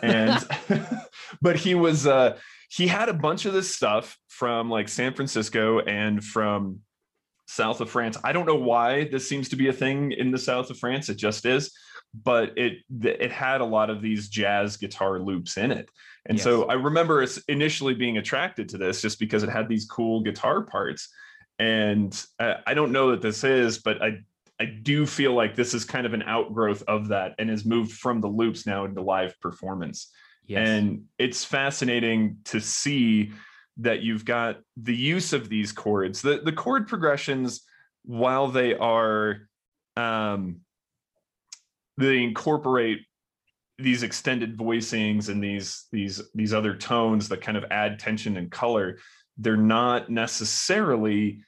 and 0.02 0.38
but 1.42 1.56
he 1.56 1.74
was 1.74 2.06
uh, 2.06 2.38
he 2.68 2.86
had 2.86 3.08
a 3.08 3.14
bunch 3.14 3.44
of 3.46 3.52
this 3.52 3.74
stuff 3.74 4.18
from 4.28 4.70
like 4.70 4.88
San 4.88 5.14
Francisco 5.14 5.80
and 5.80 6.22
from 6.24 6.80
south 7.46 7.80
of 7.80 7.90
France. 7.90 8.16
I 8.24 8.32
don't 8.32 8.46
know 8.46 8.54
why 8.54 9.04
this 9.04 9.28
seems 9.28 9.48
to 9.50 9.56
be 9.56 9.68
a 9.68 9.72
thing 9.72 10.12
in 10.12 10.30
the 10.30 10.38
south 10.38 10.70
of 10.70 10.78
France. 10.78 11.08
It 11.08 11.16
just 11.16 11.46
is, 11.46 11.72
but 12.14 12.56
it 12.56 12.78
it 13.02 13.32
had 13.32 13.60
a 13.60 13.64
lot 13.64 13.90
of 13.90 14.02
these 14.02 14.28
jazz 14.28 14.76
guitar 14.76 15.18
loops 15.18 15.56
in 15.56 15.70
it. 15.70 15.88
And 16.26 16.40
so 16.40 16.64
I 16.64 16.74
remember 16.74 17.22
us 17.22 17.38
initially 17.48 17.94
being 17.94 18.16
attracted 18.16 18.70
to 18.70 18.78
this 18.78 19.02
just 19.02 19.18
because 19.18 19.42
it 19.42 19.50
had 19.50 19.68
these 19.68 19.84
cool 19.84 20.22
guitar 20.22 20.62
parts. 20.62 21.10
And 21.58 22.18
I, 22.40 22.56
I 22.66 22.74
don't 22.74 22.92
know 22.92 23.10
that 23.10 23.20
this 23.20 23.44
is, 23.44 23.78
but 23.78 24.02
I 24.02 24.20
I 24.64 24.70
do 24.82 25.04
feel 25.04 25.34
like 25.34 25.54
this 25.54 25.74
is 25.74 25.84
kind 25.84 26.06
of 26.06 26.14
an 26.14 26.22
outgrowth 26.22 26.82
of 26.88 27.08
that 27.08 27.34
and 27.38 27.50
has 27.50 27.66
moved 27.66 27.92
from 27.92 28.22
the 28.22 28.28
loops 28.28 28.66
now 28.66 28.86
into 28.86 29.02
live 29.02 29.38
performance. 29.38 30.10
Yes. 30.46 30.66
And 30.66 31.04
it's 31.18 31.44
fascinating 31.44 32.38
to 32.46 32.60
see 32.60 33.32
that 33.76 34.00
you've 34.00 34.24
got 34.24 34.60
the 34.78 34.96
use 34.96 35.34
of 35.34 35.50
these 35.50 35.70
chords. 35.70 36.22
The 36.22 36.40
the 36.42 36.52
chord 36.52 36.88
progressions, 36.88 37.62
while 38.06 38.48
they 38.48 38.74
are 38.74 39.48
um 39.98 40.60
they 41.98 42.22
incorporate 42.22 43.00
these 43.78 44.02
extended 44.02 44.56
voicings 44.56 45.28
and 45.28 45.44
these 45.44 45.84
these 45.92 46.22
these 46.34 46.54
other 46.54 46.74
tones 46.74 47.28
that 47.28 47.42
kind 47.42 47.58
of 47.58 47.66
add 47.70 47.98
tension 47.98 48.38
and 48.38 48.50
color, 48.50 48.96
they're 49.36 49.58
not 49.58 50.08
necessarily 50.08 51.42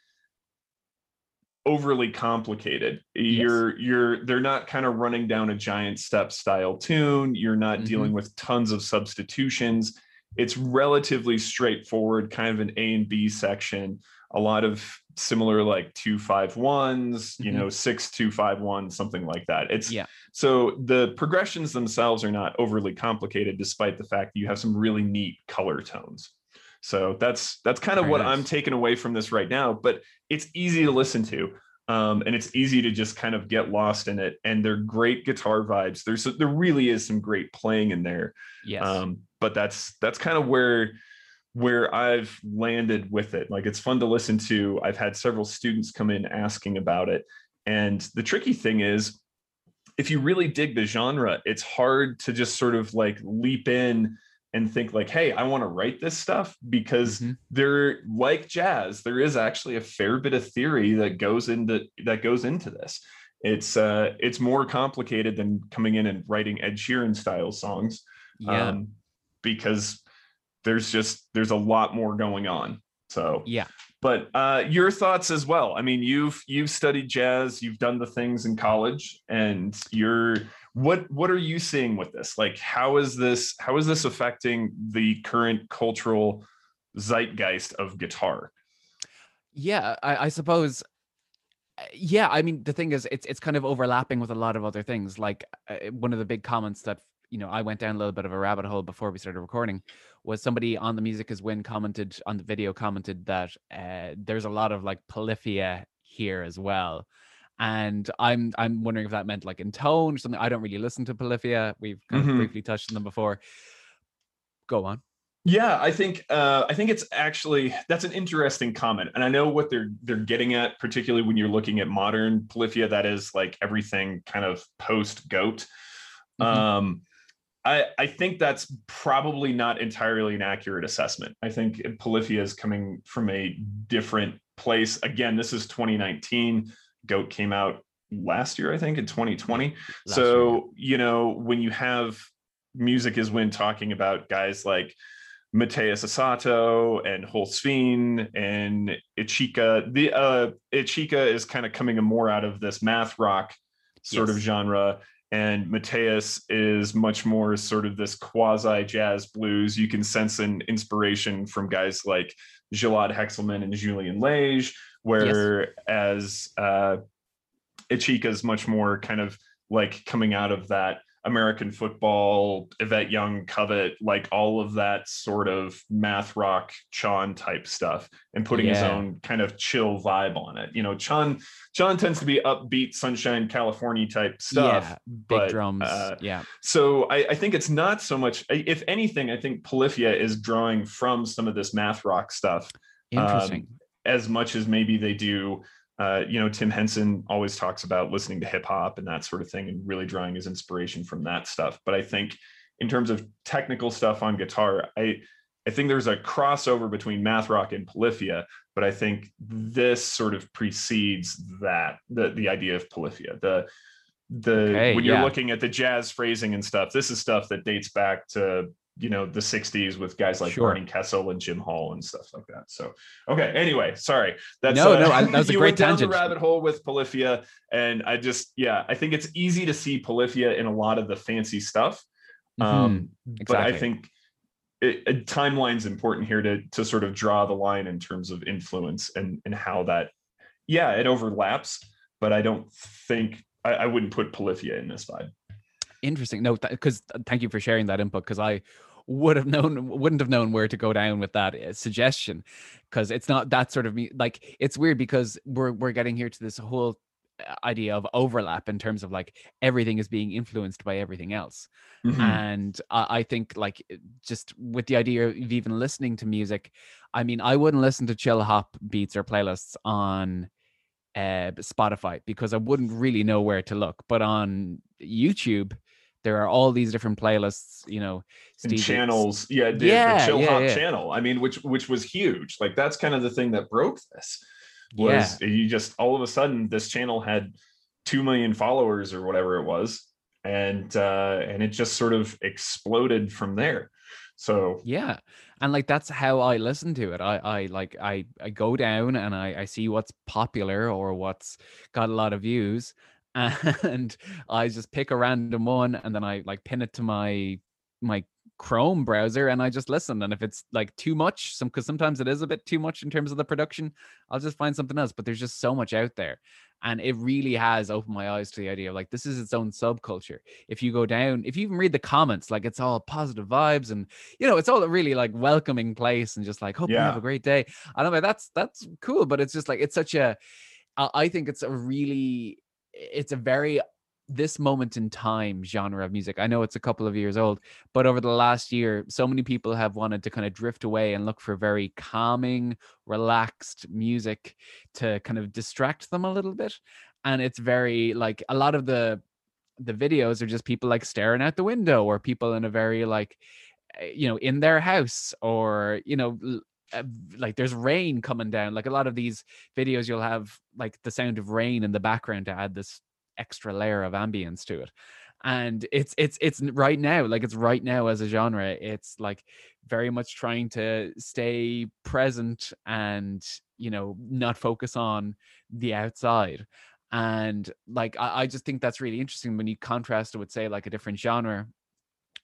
overly 1.67 2.11
complicated. 2.11 3.01
You're 3.15 3.77
you're 3.79 4.25
they're 4.25 4.41
not 4.41 4.67
kind 4.69 4.87
of 4.87 4.95
running 4.97 5.27
down 5.27 5.51
a 5.51 5.55
giant 5.57 5.99
step 5.99 6.33
style 6.33 6.77
tune. 6.79 7.35
You're 7.35 7.57
not 7.57 7.81
Mhm. 7.81 7.85
dealing 7.87 8.13
with 8.13 8.35
tons 8.37 8.71
of 8.71 8.83
substitutions. 8.83 10.01
It's 10.37 10.57
relatively 10.57 11.39
straightforward, 11.39 12.31
kind 12.31 12.51
of 12.51 12.61
an 12.61 12.73
A 12.77 12.95
and 12.95 13.09
B 13.09 13.29
section. 13.29 14.01
A 14.33 14.41
lot 14.41 14.65
of 14.65 14.85
similar 15.17 15.63
like 15.63 15.93
two 15.95 16.19
five 16.19 16.57
ones, 16.57 17.37
you 17.41 17.51
Mhm. 17.51 17.55
know, 17.55 17.69
six 17.69 18.11
two 18.11 18.31
five 18.31 18.61
one, 18.61 18.91
something 18.91 19.25
like 19.27 19.47
that. 19.47 19.71
It's 19.71 19.91
Yeah. 19.91 20.07
so 20.33 20.73
the 20.85 21.15
progressions 21.17 21.73
themselves 21.73 22.23
are 22.23 22.31
not 22.31 22.55
overly 22.59 22.95
complicated, 22.95 23.57
despite 23.57 23.97
the 23.99 24.05
fact 24.05 24.35
that 24.35 24.39
you 24.41 24.47
have 24.47 24.59
some 24.59 24.77
really 24.77 25.03
neat 25.03 25.39
color 25.49 25.81
tones. 25.81 26.33
So 26.87 27.17
that's 27.19 27.59
that's 27.65 27.81
kind 27.81 27.99
of 27.99 28.05
Very 28.05 28.13
what 28.13 28.19
nice. 28.19 28.29
I'm 28.39 28.45
taking 28.45 28.73
away 28.73 28.95
from 28.95 29.13
this 29.13 29.33
right 29.33 29.49
now. 29.49 29.73
But 29.73 30.03
it's 30.31 30.47
easy 30.55 30.85
to 30.85 30.93
listen 30.93 31.25
to, 31.25 31.51
um, 31.89 32.23
and 32.25 32.33
it's 32.33 32.55
easy 32.55 32.81
to 32.83 32.93
just 32.93 33.17
kind 33.17 33.35
of 33.35 33.49
get 33.49 33.71
lost 33.71 34.07
in 34.07 34.21
it. 34.21 34.37
And 34.45 34.65
they're 34.65 34.77
great 34.77 35.25
guitar 35.25 35.65
vibes. 35.65 36.05
There's 36.05 36.23
there 36.23 36.47
really 36.47 36.89
is 36.89 37.05
some 37.05 37.21
great 37.21 37.53
playing 37.53 37.91
in 37.91 38.05
there. 38.05 38.35
yes. 38.65 38.87
Um, 38.87 39.19
but 39.41 39.53
that's 39.53 39.97
that's 40.01 40.17
kind 40.17 40.39
of 40.39 40.47
where 40.47 40.93
where 41.55 41.93
I've 41.93 42.39
landed 42.45 43.11
with 43.11 43.35
it. 43.35 43.51
Like 43.51 43.67
it's 43.67 43.81
fun 43.81 43.99
to 43.99 44.07
listen 44.07 44.39
to. 44.47 44.79
I've 44.85 44.97
had 44.97 45.17
several 45.17 45.45
students 45.45 45.91
come 45.91 46.11
in 46.11 46.25
asking 46.25 46.79
about 46.79 47.09
it. 47.09 47.25
And 47.67 48.01
the 48.15 48.23
tricky 48.23 48.53
thing 48.53 48.79
is 48.79 49.19
if 49.99 50.09
you 50.09 50.21
really 50.21 50.47
dig 50.47 50.77
the 50.77 50.85
genre, 50.85 51.43
it's 51.45 51.63
hard 51.63 52.21
to 52.21 52.33
just 52.33 52.57
sort 52.57 52.77
of 52.77 52.95
like 52.95 53.19
leap 53.25 53.67
in 53.67 54.17
and 54.57 54.73
think 54.73 54.95
like, 54.95 55.11
hey, 55.11 55.33
I 55.33 55.43
want 55.43 55.63
to 55.63 55.67
write 55.67 56.01
this 56.01 56.17
stuff 56.17 56.57
because 56.71 57.21
Mhm. 57.21 57.37
there 57.51 58.01
like 58.09 58.49
jazz, 58.49 59.03
there 59.03 59.21
is 59.21 59.37
actually 59.37 59.77
a 59.77 59.83
fair 59.83 60.19
bit 60.19 60.33
of 60.33 60.49
theory 60.51 60.95
that 60.95 61.19
goes 61.19 61.51
into 61.51 61.85
that 62.07 62.23
goes 62.23 62.47
into 62.47 62.71
this. 62.71 63.05
It's 63.43 63.77
uh 63.77 64.15
it's 64.19 64.41
more 64.41 64.65
complicated 64.65 65.37
than 65.37 65.61
coming 65.71 65.97
in 65.97 66.07
and 66.07 66.25
writing 66.27 66.63
Ed 66.63 66.77
Sheeran 66.77 67.15
style 67.15 67.53
songs 67.53 68.03
yeah. 68.39 68.69
um, 68.69 68.89
because 69.43 70.03
there's 70.65 70.91
just 70.91 71.29
there's 71.35 71.51
a 71.51 71.57
lot 71.75 71.95
more 71.95 72.17
going 72.17 72.47
on 72.47 72.81
so 73.17 73.43
yeah. 73.47 73.67
but 74.03 74.29
uh 74.35 74.63
your 74.69 74.91
thoughts 74.91 75.31
as 75.31 75.47
well. 75.47 75.75
I 75.75 75.83
mean 75.83 76.03
you've 76.03 76.43
you've 76.47 76.69
studied 76.69 77.09
jazz 77.09 77.63
you've 77.63 77.79
done 77.79 77.99
the 77.99 78.07
things 78.07 78.45
in 78.45 78.57
college 78.57 79.23
and 79.31 79.75
you're 79.91 80.37
what 80.75 81.11
what 81.11 81.31
are 81.31 81.39
you 81.39 81.59
seeing 81.59 81.97
with 81.97 82.13
this? 82.13 82.37
Like 82.37 82.59
how 82.59 82.99
is 82.99 83.17
this 83.17 83.55
how 83.59 83.79
is 83.79 83.87
this 83.87 84.05
affecting 84.05 84.71
the 84.91 85.23
current 85.23 85.71
cultural 85.71 86.45
zeitgeist 86.99 87.73
of 87.75 87.97
guitar? 87.97 88.53
Yeah 89.55 89.97
I, 90.03 90.17
I 90.27 90.29
suppose 90.29 90.83
uh, 91.79 91.83
yeah 91.93 92.29
i 92.31 92.41
mean 92.43 92.63
the 92.65 92.73
thing 92.73 92.93
is 92.93 93.09
it's 93.11 93.27
it's 93.27 93.41
kind 93.41 93.57
of 93.57 93.65
overlapping 93.65 94.21
with 94.21 94.31
a 94.31 94.41
lot 94.47 94.57
of 94.57 94.65
other 94.65 94.83
things. 94.83 95.19
Like 95.19 95.45
uh, 95.71 95.77
one 96.05 96.13
of 96.13 96.19
the 96.19 96.27
big 96.27 96.43
comments 96.43 96.83
that 96.83 96.99
you 97.31 97.39
know 97.39 97.49
i 97.49 97.63
went 97.63 97.81
down 97.81 97.95
a 97.97 97.99
little 97.99 98.13
bit 98.13 98.25
of 98.25 98.33
a 98.33 98.39
rabbit 98.39 98.65
hole 98.65 98.83
before 98.83 99.11
we 99.11 99.19
started 99.19 99.41
recording 99.41 99.83
was 100.25 100.43
somebody 100.43 100.77
on 100.77 100.97
the 100.97 101.03
music 101.03 101.31
is 101.31 101.43
win 101.43 101.63
commented 101.63 102.17
on 102.27 102.37
the 102.37 102.43
video 102.45 102.73
commented 102.73 103.27
that 103.27 103.51
uh, 103.71 104.13
there's 104.17 104.45
a 104.45 104.51
lot 104.51 104.73
of 104.73 104.85
like 104.85 104.99
polyphia 105.09 105.85
here 106.03 106.43
as 106.43 106.59
well 106.59 107.07
and 107.59 108.11
i'm 108.19 108.53
i'm 108.59 108.85
wondering 108.85 109.07
if 109.07 109.13
that 109.13 109.27
meant 109.27 109.45
like 109.45 109.61
in 109.61 109.73
tone 109.73 110.15
or 110.15 110.19
something 110.19 110.41
i 110.41 110.49
don't 110.49 110.63
really 110.63 110.79
listen 110.79 111.05
to 111.05 111.15
polyphia 111.15 111.75
we've 111.81 112.01
kind 112.09 112.25
Mhm. 112.25 112.31
of 112.31 112.37
briefly 112.37 112.63
touched 112.63 112.91
on 112.91 112.95
them 112.95 113.05
before 113.05 113.41
go 114.69 114.85
on 114.85 115.03
Yeah, 115.45 115.81
I 115.81 115.93
think 115.93 116.25
uh, 116.29 116.67
I 116.69 116.75
think 116.75 116.91
it's 116.91 117.05
actually 117.13 117.73
that's 117.89 118.03
an 118.05 118.11
interesting 118.13 118.75
comment, 118.75 119.11
and 119.15 119.23
I 119.23 119.29
know 119.29 119.49
what 119.49 119.71
they're 119.71 119.91
they're 120.03 120.25
getting 120.25 120.55
at, 120.55 120.77
particularly 120.81 121.25
when 121.27 121.37
you're 121.37 121.49
looking 121.49 121.79
at 121.79 121.87
modern 121.87 122.49
polyphia. 122.49 122.89
That 122.89 123.07
is 123.07 123.33
like 123.33 123.57
everything 123.63 124.23
kind 124.27 124.45
of 124.45 124.65
post 124.81 125.29
goat. 125.29 125.67
Mhm. 126.41 126.47
Um, 126.47 127.03
I 127.67 127.85
I 127.99 128.07
think 128.07 128.39
that's 128.39 128.73
probably 128.87 129.53
not 129.53 129.81
entirely 129.81 130.35
an 130.35 130.43
accurate 130.43 130.85
assessment. 130.85 131.37
I 131.43 131.51
think 131.51 131.83
polyphia 131.99 132.43
is 132.43 132.55
coming 132.55 133.03
from 133.05 133.29
a 133.29 133.59
different 133.89 134.39
place. 134.57 134.99
Again, 135.03 135.37
this 135.37 135.53
is 135.53 135.67
2019. 135.67 136.73
Goat 137.07 137.29
came 137.31 137.53
out 137.53 137.85
last 138.13 138.59
year, 138.59 138.73
I 138.73 138.79
think, 138.79 138.99
in 138.99 139.07
2020 139.07 139.75
Last 140.07 140.15
so 140.15 140.53
year, 140.53 140.63
you 140.77 140.99
know 140.99 141.31
when 141.31 141.61
you 141.61 141.71
have 141.71 142.19
music 142.75 143.19
is 143.19 143.31
win 143.31 143.51
talking 143.51 143.93
about 143.93 144.29
guys 144.29 144.65
like 144.65 144.95
Mateus 145.53 146.05
Asato 146.05 147.05
and 147.07 147.25
Holsveen 147.25 148.29
and 148.35 148.97
Ichika. 149.19 149.93
The 149.93 150.13
uh 150.13 150.51
Ichika 150.73 151.33
is 151.33 151.45
kind 151.45 151.67
of 151.67 151.73
coming 151.73 151.97
more 151.97 152.29
out 152.29 152.45
of 152.45 152.61
this 152.61 152.83
math 152.83 153.19
rock 153.19 153.55
sort 154.03 154.31
of 154.31 154.37
genre. 154.37 155.01
And 155.33 155.69
Mateus 155.71 156.45
is 156.49 156.95
much 156.95 157.27
more 157.27 157.57
sort 157.57 157.85
of 157.85 157.97
this 157.97 158.15
quasi 158.15 158.85
jazz 158.85 159.27
blues. 159.27 159.77
You 159.77 159.89
can 159.89 160.05
sense 160.05 160.39
an 160.39 160.63
inspiration 160.69 161.47
from 161.47 161.69
guys 161.69 162.07
like 162.07 162.33
Gilad 162.75 163.15
Hekselman 163.15 163.63
and 163.63 163.75
Julian 163.75 164.21
Lage, 164.21 164.75
whereas 165.03 166.49
uh, 166.57 166.99
Ichika 167.91 168.27
is 168.27 168.45
much 168.45 168.69
more 168.69 169.01
kind 169.01 169.21
of 169.21 169.37
like 169.69 170.05
coming 170.05 170.33
out 170.33 170.53
of 170.53 170.69
that 170.69 170.99
American 171.27 171.73
football, 171.73 172.71
Yvette 172.81 173.11
Young, 173.11 173.45
Covet, 173.45 173.95
like 174.01 174.29
all 174.33 174.61
of 174.61 174.75
that 174.75 175.09
sort 175.09 175.49
of 175.49 175.79
math 175.91 176.37
rock 176.37 176.73
Chon 176.91 177.35
type 177.35 177.67
stuff, 177.67 178.09
and 178.35 178.47
putting 178.47 178.67
his 178.67 178.79
own 178.79 179.21
kind 179.23 179.41
of 179.41 179.59
chill 179.59 180.01
vibe 180.01 180.37
on 180.37 180.57
it. 180.57 180.71
You 180.73 180.83
know, 180.83 180.95
Chon 180.95 181.41
Chon 181.75 181.97
tends 181.97 182.21
to 182.21 182.25
be 182.25 182.41
upbeat, 182.45 182.95
sunshine, 182.95 183.49
California 183.49 184.07
type 184.07 184.41
stuff. 184.41 184.85
yeah 184.85 184.97
big 185.29 185.39
but, 185.39 185.51
drums 185.51 185.83
uh, 185.83 186.17
yeah 186.21 186.43
So 186.63 187.05
I, 187.05 187.27
I 187.31 187.35
think 187.35 187.55
it's 187.55 187.69
not 187.69 188.01
so 188.01 188.17
much. 188.17 188.45
If 188.49 188.83
anything, 188.89 189.31
I 189.31 189.37
think 189.37 189.65
Polyphia 189.65 190.15
is 190.15 190.41
drawing 190.41 190.87
from 190.87 191.27
some 191.27 191.49
of 191.49 191.55
this 191.55 191.75
math 191.75 192.05
rock 192.05 192.33
stuff 192.33 192.71
interesting 193.11 193.67
as 194.07 194.29
much 194.29 194.55
as 194.55 194.67
maybe 194.67 194.97
they 194.97 195.13
do. 195.13 195.63
Uh, 195.99 196.25
you 196.29 196.39
know, 196.39 196.49
Tim 196.49 196.71
Henson 196.71 197.25
always 197.29 197.57
talks 197.57 197.85
about 197.85 198.11
listening 198.11 198.41
to 198.41 198.47
hip 198.47 198.67
hop 198.67 198.99
and 198.99 199.07
that 199.07 199.25
sort 199.25 199.43
of 199.43 199.51
thing, 199.51 199.69
and 199.69 199.87
really 199.87 200.07
drawing 200.07 200.35
his 200.35 200.47
inspiration 200.47 201.05
from 201.05 201.25
that 201.25 201.47
stuff. 201.47 201.81
But 201.87 201.95
I 201.95 202.03
think, 202.03 202.37
in 202.81 202.89
terms 202.89 203.09
of 203.11 203.27
technical 203.45 203.91
stuff 203.91 204.23
on 204.23 204.37
guitar, 204.37 204.89
I 204.97 205.17
I 205.67 205.71
think 205.71 205.89
there's 205.89 206.07
a 206.07 206.17
crossover 206.17 206.91
between 206.91 207.23
math 207.23 207.49
rock 207.49 207.73
and 207.73 207.87
polyphia. 207.87 208.47
But 208.75 208.85
I 208.85 208.91
think 208.91 209.33
this 209.41 210.05
sort 210.05 210.35
of 210.35 210.53
precedes 210.53 211.43
that 211.61 211.99
the 212.11 212.31
the 212.31 212.49
idea 212.49 212.77
of 212.77 212.91
polyphia. 212.91 213.39
The 213.41 213.67
the 214.29 214.69
Okay, 214.69 214.95
when 214.95 215.05
you're 215.05 215.17
yeah. 215.17 215.25
looking 215.25 215.51
at 215.51 215.61
the 215.61 215.69
jazz 215.69 216.11
phrasing 216.11 216.53
and 216.53 216.65
stuff, 216.65 216.93
this 216.93 217.11
is 217.11 217.21
stuff 217.21 217.49
that 217.49 217.65
dates 217.65 217.89
back 217.89 218.29
to 218.29 218.73
you 218.99 219.09
know 219.11 219.27
the 219.27 219.41
60s 219.41 219.99
with 219.99 220.17
guys 220.17 220.41
like 220.41 220.53
Sure. 220.53 220.69
Barney 220.73 220.87
Kessel 220.87 221.31
and 221.31 221.41
Jim 221.41 221.59
Hall 221.59 221.93
and 221.93 222.03
stuff 222.05 222.29
like 222.33 222.47
that. 222.49 222.65
So 222.71 222.93
okay, 223.29 223.53
anyway, 223.55 223.95
sorry. 223.95 224.37
That's 224.63 224.77
No, 224.77 224.95
uh, 224.95 224.99
no, 225.01 225.13
I- 225.13 225.25
that 225.25 225.33
was 225.39 225.51
a 225.51 225.55
great 225.55 225.77
tangent. 225.77 226.11
the 226.11 226.17
rabbit 226.17 226.39
hole 226.39 226.61
with 226.63 226.83
Polyphia, 226.85 227.45
and 227.73 228.03
I 228.05 228.17
just 228.17 228.53
yeah, 228.57 228.85
I 228.89 228.95
think 228.95 229.13
it's 229.13 229.29
easy 229.35 229.67
to 229.67 229.75
see 229.75 229.99
Polyphia 229.99 230.55
in 230.55 230.67
a 230.67 230.75
lot 230.75 230.99
of 230.99 231.09
the 231.09 231.17
fancy 231.17 231.61
stuff. 231.61 232.03
Mhm. 232.61 232.65
Um, 232.65 233.09
but 233.27 233.57
I 233.57 233.69
exactly. 233.69 233.79
think 233.79 234.11
it, 234.81 235.27
timeline's 235.27 235.87
important 235.87 236.27
here 236.27 236.43
to 236.43 236.63
to 236.73 236.85
sort 236.85 237.05
of 237.05 237.15
draw 237.15 237.47
the 237.47 237.55
line 237.55 237.87
in 237.87 237.99
terms 237.99 238.31
of 238.31 238.43
influence 238.45 239.11
and 239.17 239.41
and 239.45 239.55
how 239.55 239.83
that 239.85 240.11
yeah 240.67 240.91
it 240.93 241.07
overlaps 241.07 241.81
but 242.21 242.31
i 242.33 242.43
don't 242.43 242.71
think 243.09 243.43
i, 243.65 243.73
I 243.73 243.87
wouldn't 243.87 244.13
put 244.13 244.33
polyphia 244.35 244.77
in 244.79 244.87
this 244.87 245.07
vibe 245.07 245.31
interesting 246.03 246.43
no 246.43 246.57
because 246.57 247.01
th- 247.01 247.25
thank 247.25 247.41
you 247.41 247.49
for 247.49 247.59
sharing 247.59 247.87
that 247.87 248.01
input 248.01 248.25
because 248.25 248.39
i 248.39 248.61
would 249.07 249.37
have 249.37 249.47
known 249.47 249.89
wouldn't 249.89 250.21
have 250.21 250.29
known 250.29 250.53
where 250.53 250.69
to 250.69 250.77
go 250.77 250.93
down 250.93 251.21
with 251.21 251.33
that 251.33 251.55
uh, 251.55 251.73
suggestion 251.73 252.45
because 252.91 253.11
it's 253.11 253.29
not 253.29 253.51
that 253.51 253.73
sort 253.73 253.87
of 253.87 253.95
me 253.95 254.11
like 254.15 254.57
it's 254.59 254.77
weird 254.77 254.99
because 254.99 255.39
we're 255.45 255.73
we're 255.73 255.93
getting 255.93 256.17
here 256.17 256.29
to 256.29 256.41
this 256.41 256.59
whole 256.59 256.99
uh, 257.39 257.55
idea 257.65 257.95
of 257.97 258.07
overlap 258.13 258.69
in 258.69 258.79
terms 258.79 259.05
of 259.05 259.13
like 259.13 259.37
everything 259.63 259.99
is 259.99 260.09
being 260.09 260.33
influenced 260.33 260.83
by 260.83 260.97
everything 260.97 261.33
else 261.33 261.69
mm-hmm. 262.05 262.21
and 262.21 262.81
I, 262.91 263.19
I, 263.19 263.23
think 263.23 263.53
like 263.57 263.85
just 264.27 264.55
with 264.59 264.87
the 264.87 264.97
idea 264.97 265.29
of 265.29 265.37
even 265.37 265.79
listening 265.79 266.17
to 266.17 266.27
music 266.27 266.73
i 267.15 267.23
mean 267.23 267.41
i 267.41 267.55
wouldn't 267.55 267.83
listen 267.83 268.07
to 268.09 268.15
chill 268.15 268.43
hop 268.43 268.77
beats 268.89 269.15
or 269.15 269.23
playlists 269.23 269.77
on 269.85 270.49
uh, 271.15 271.53
spotify 271.61 272.21
because 272.27 272.53
i 272.53 272.59
wouldn't 272.59 272.91
really 272.91 273.23
know 273.23 273.41
where 273.41 273.63
to 273.63 273.75
look 273.75 274.03
but 274.09 274.21
on 274.21 274.81
youtube 275.01 275.77
there 276.27 276.43
are 276.43 276.49
all 276.49 276.73
these 276.73 276.91
different 276.91 277.17
playlists 277.17 277.85
you 277.87 278.01
know 278.01 278.21
channels 278.77 279.47
yeah 279.49 279.71
the, 279.71 279.87
yeah, 279.87 280.19
the 280.19 280.27
chill 280.27 280.41
yeah, 280.41 280.47
hop 280.47 280.63
yeah. 280.63 280.75
channel 280.75 281.13
i 281.13 281.21
mean 281.21 281.41
which 281.41 281.57
which 281.63 281.89
was 281.89 282.03
huge 282.03 282.57
like 282.61 282.75
that's 282.75 282.97
kind 282.97 283.15
of 283.15 283.23
the 283.23 283.31
thing 283.31 283.53
that 283.53 283.71
broke 283.71 284.01
this 284.13 284.45
was 284.97 285.41
yeah. 285.41 285.47
you 285.47 285.69
just 285.69 285.95
all 286.01 286.17
of 286.17 286.23
a 286.23 286.27
sudden 286.27 286.69
this 286.69 286.89
channel 286.89 287.21
had 287.21 287.55
2 288.07 288.25
million 288.25 288.53
followers 288.55 289.15
or 289.15 289.25
whatever 289.25 289.59
it 289.59 289.65
was 289.65 290.03
and 290.43 290.97
uh 290.97 291.41
and 291.47 291.63
it 291.63 291.69
just 291.69 291.93
sort 291.93 292.13
of 292.13 292.37
exploded 292.43 293.33
from 293.33 293.55
there 293.55 293.93
so 294.35 294.81
yeah 294.85 295.19
and 295.61 295.73
like 295.73 295.87
that's 295.87 296.09
how 296.09 296.41
i 296.41 296.57
listen 296.57 296.93
to 296.93 297.13
it 297.13 297.21
i 297.21 297.37
i 297.37 297.67
like 297.67 297.95
i 298.03 298.25
i 298.41 298.51
go 298.51 298.75
down 298.75 299.15
and 299.15 299.33
i 299.33 299.61
i 299.61 299.65
see 299.65 299.89
what's 299.89 300.13
popular 300.27 300.91
or 300.91 301.15
what's 301.15 301.57
got 301.93 302.11
a 302.11 302.13
lot 302.13 302.33
of 302.33 302.43
views 302.43 302.95
and 303.83 304.17
i 304.49 304.67
just 304.67 304.91
pick 304.91 305.11
a 305.11 305.17
random 305.17 305.65
one 305.65 305.95
and 305.95 306.15
then 306.15 306.25
i 306.25 306.43
like 306.47 306.65
pin 306.65 306.83
it 306.83 306.93
to 306.93 307.03
my 307.03 307.59
my 308.01 308.25
Chrome 308.59 309.05
browser 309.05 309.49
and 309.49 309.63
I 309.63 309.71
just 309.71 309.89
listen. 309.89 310.23
And 310.23 310.33
if 310.33 310.43
it's 310.43 310.65
like 310.73 310.95
too 310.97 311.15
much, 311.15 311.57
some 311.57 311.69
because 311.69 311.87
sometimes 311.87 312.21
it 312.21 312.29
is 312.29 312.43
a 312.43 312.47
bit 312.47 312.65
too 312.65 312.79
much 312.79 313.03
in 313.03 313.11
terms 313.11 313.31
of 313.31 313.37
the 313.37 313.45
production, 313.45 313.93
I'll 314.31 314.41
just 314.41 314.57
find 314.57 314.75
something 314.75 314.99
else. 314.99 315.13
But 315.13 315.25
there's 315.25 315.41
just 315.41 315.61
so 315.61 315.75
much 315.75 315.93
out 315.93 316.17
there. 316.17 316.41
And 316.83 317.01
it 317.01 317.17
really 317.17 317.55
has 317.55 317.91
opened 317.91 318.15
my 318.15 318.31
eyes 318.31 318.51
to 318.53 318.61
the 318.61 318.69
idea 318.69 318.91
of 318.91 318.95
like 318.95 319.11
this 319.11 319.27
is 319.27 319.41
its 319.41 319.55
own 319.55 319.71
subculture. 319.73 320.39
If 320.69 320.83
you 320.83 320.93
go 320.93 321.07
down, 321.07 321.43
if 321.47 321.57
you 321.57 321.65
even 321.65 321.77
read 321.77 321.93
the 321.93 321.99
comments, 321.99 322.51
like 322.51 322.65
it's 322.65 322.81
all 322.81 323.01
positive 323.01 323.47
vibes 323.47 323.91
and 323.91 324.07
you 324.39 324.47
know, 324.47 324.57
it's 324.57 324.69
all 324.69 324.83
a 324.83 324.89
really 324.89 325.15
like 325.15 325.33
welcoming 325.35 325.95
place 325.95 326.37
and 326.37 326.45
just 326.45 326.63
like 326.63 326.77
hope 326.77 326.91
yeah. 326.91 326.97
you 326.97 327.03
have 327.03 327.17
a 327.17 327.23
great 327.23 327.43
day. 327.43 327.67
I 327.95 328.03
don't 328.03 328.13
know, 328.13 328.21
that's 328.21 328.51
that's 328.55 328.87
cool, 329.01 329.27
but 329.27 329.41
it's 329.41 329.53
just 329.53 329.69
like 329.69 329.81
it's 329.81 329.95
such 329.95 330.15
a 330.15 330.37
I 330.99 331.29
think 331.29 331.49
it's 331.51 331.63
a 331.63 331.71
really 331.71 332.59
it's 332.97 333.33
a 333.33 333.37
very 333.37 333.81
this 334.29 334.59
moment 334.59 334.97
in 334.97 335.09
time 335.09 335.63
genre 335.63 336.05
of 336.05 336.11
music. 336.11 336.39
I 336.39 336.47
know 336.47 336.63
it's 336.63 336.77
a 336.77 336.81
couple 336.81 337.07
of 337.07 337.15
years 337.15 337.37
old, 337.37 337.61
but 337.93 338.07
over 338.07 338.21
the 338.21 338.29
last 338.29 338.73
year, 338.73 339.05
so 339.09 339.27
many 339.27 339.43
people 339.43 339.75
have 339.75 339.95
wanted 339.95 340.23
to 340.25 340.31
kind 340.31 340.47
of 340.47 340.53
drift 340.53 340.85
away 340.85 341.15
and 341.15 341.25
look 341.25 341.41
for 341.41 341.57
very 341.57 341.93
calming, 341.97 342.77
relaxed 343.07 343.87
music 343.89 344.57
to 344.95 345.21
kind 345.21 345.39
of 345.39 345.53
distract 345.53 346.11
them 346.11 346.25
a 346.25 346.33
little 346.33 346.55
bit. 346.55 346.75
And 347.25 347.41
it's 347.41 347.59
very 347.59 348.15
like 348.15 348.43
a 348.49 348.55
lot 348.55 348.75
of 348.75 348.87
the 348.87 349.21
the 349.79 349.93
videos 349.93 350.41
are 350.41 350.47
just 350.47 350.65
people 350.65 350.89
like 350.89 351.05
staring 351.05 351.43
out 351.43 351.55
the 351.55 351.65
window 351.65 352.03
or 352.03 352.19
people 352.19 352.55
in 352.55 352.65
a 352.65 352.71
very 352.71 353.05
like 353.05 353.37
eh, 354.01 354.13
you 354.15 354.27
know 354.29 354.39
in 354.39 354.61
their 354.61 354.81
house 354.81 355.35
or 355.43 356.01
you 356.07 356.17
know 356.17 356.39
eh, 356.93 357.03
like 357.37 357.57
there's 357.57 357.75
rain 357.75 358.21
coming 358.21 358.51
down 358.51 358.75
like 358.75 358.87
a 358.87 358.91
lot 358.91 359.07
of 359.07 359.15
these 359.15 359.45
videos 359.77 360.09
you'll 360.09 360.21
have 360.21 360.59
like 360.77 360.99
the 361.03 361.11
sound 361.11 361.39
of 361.39 361.51
rain 361.51 361.85
in 361.85 361.93
the 361.93 362.01
background 362.01 362.47
to 362.47 362.53
add 362.53 362.75
this 362.75 363.01
extra 363.39 363.73
layer 363.73 364.03
of 364.03 364.13
ambience 364.13 364.65
to 364.65 364.81
it. 364.81 364.91
And 365.45 365.87
it's 365.93 366.15
it's 366.17 366.39
it's 366.41 366.61
right 366.61 366.99
now 366.99 367.27
like 367.27 367.45
it's 367.45 367.55
right 367.55 367.83
now 367.83 368.07
as 368.07 368.21
a 368.21 368.27
genre 368.27 368.69
it's 368.69 369.17
like 369.21 369.45
very 369.87 370.11
much 370.11 370.35
trying 370.35 370.69
to 370.71 371.13
stay 371.19 371.87
present 372.05 372.73
and 372.87 373.45
you 373.79 373.91
know 373.91 374.17
not 374.19 374.57
focus 374.57 374.97
on 374.97 375.37
the 375.71 375.95
outside. 375.95 376.67
And 377.13 377.71
like 377.87 378.17
I, 378.19 378.43
I 378.43 378.47
just 378.47 378.65
think 378.65 378.81
that's 378.81 379.01
really 379.01 379.21
interesting 379.21 379.57
when 379.57 379.67
you 379.67 379.77
contrast 379.77 380.35
it 380.35 380.39
with 380.39 380.51
say 380.51 380.69
like 380.69 380.87
a 380.87 380.91
different 380.91 381.19
genre 381.19 381.67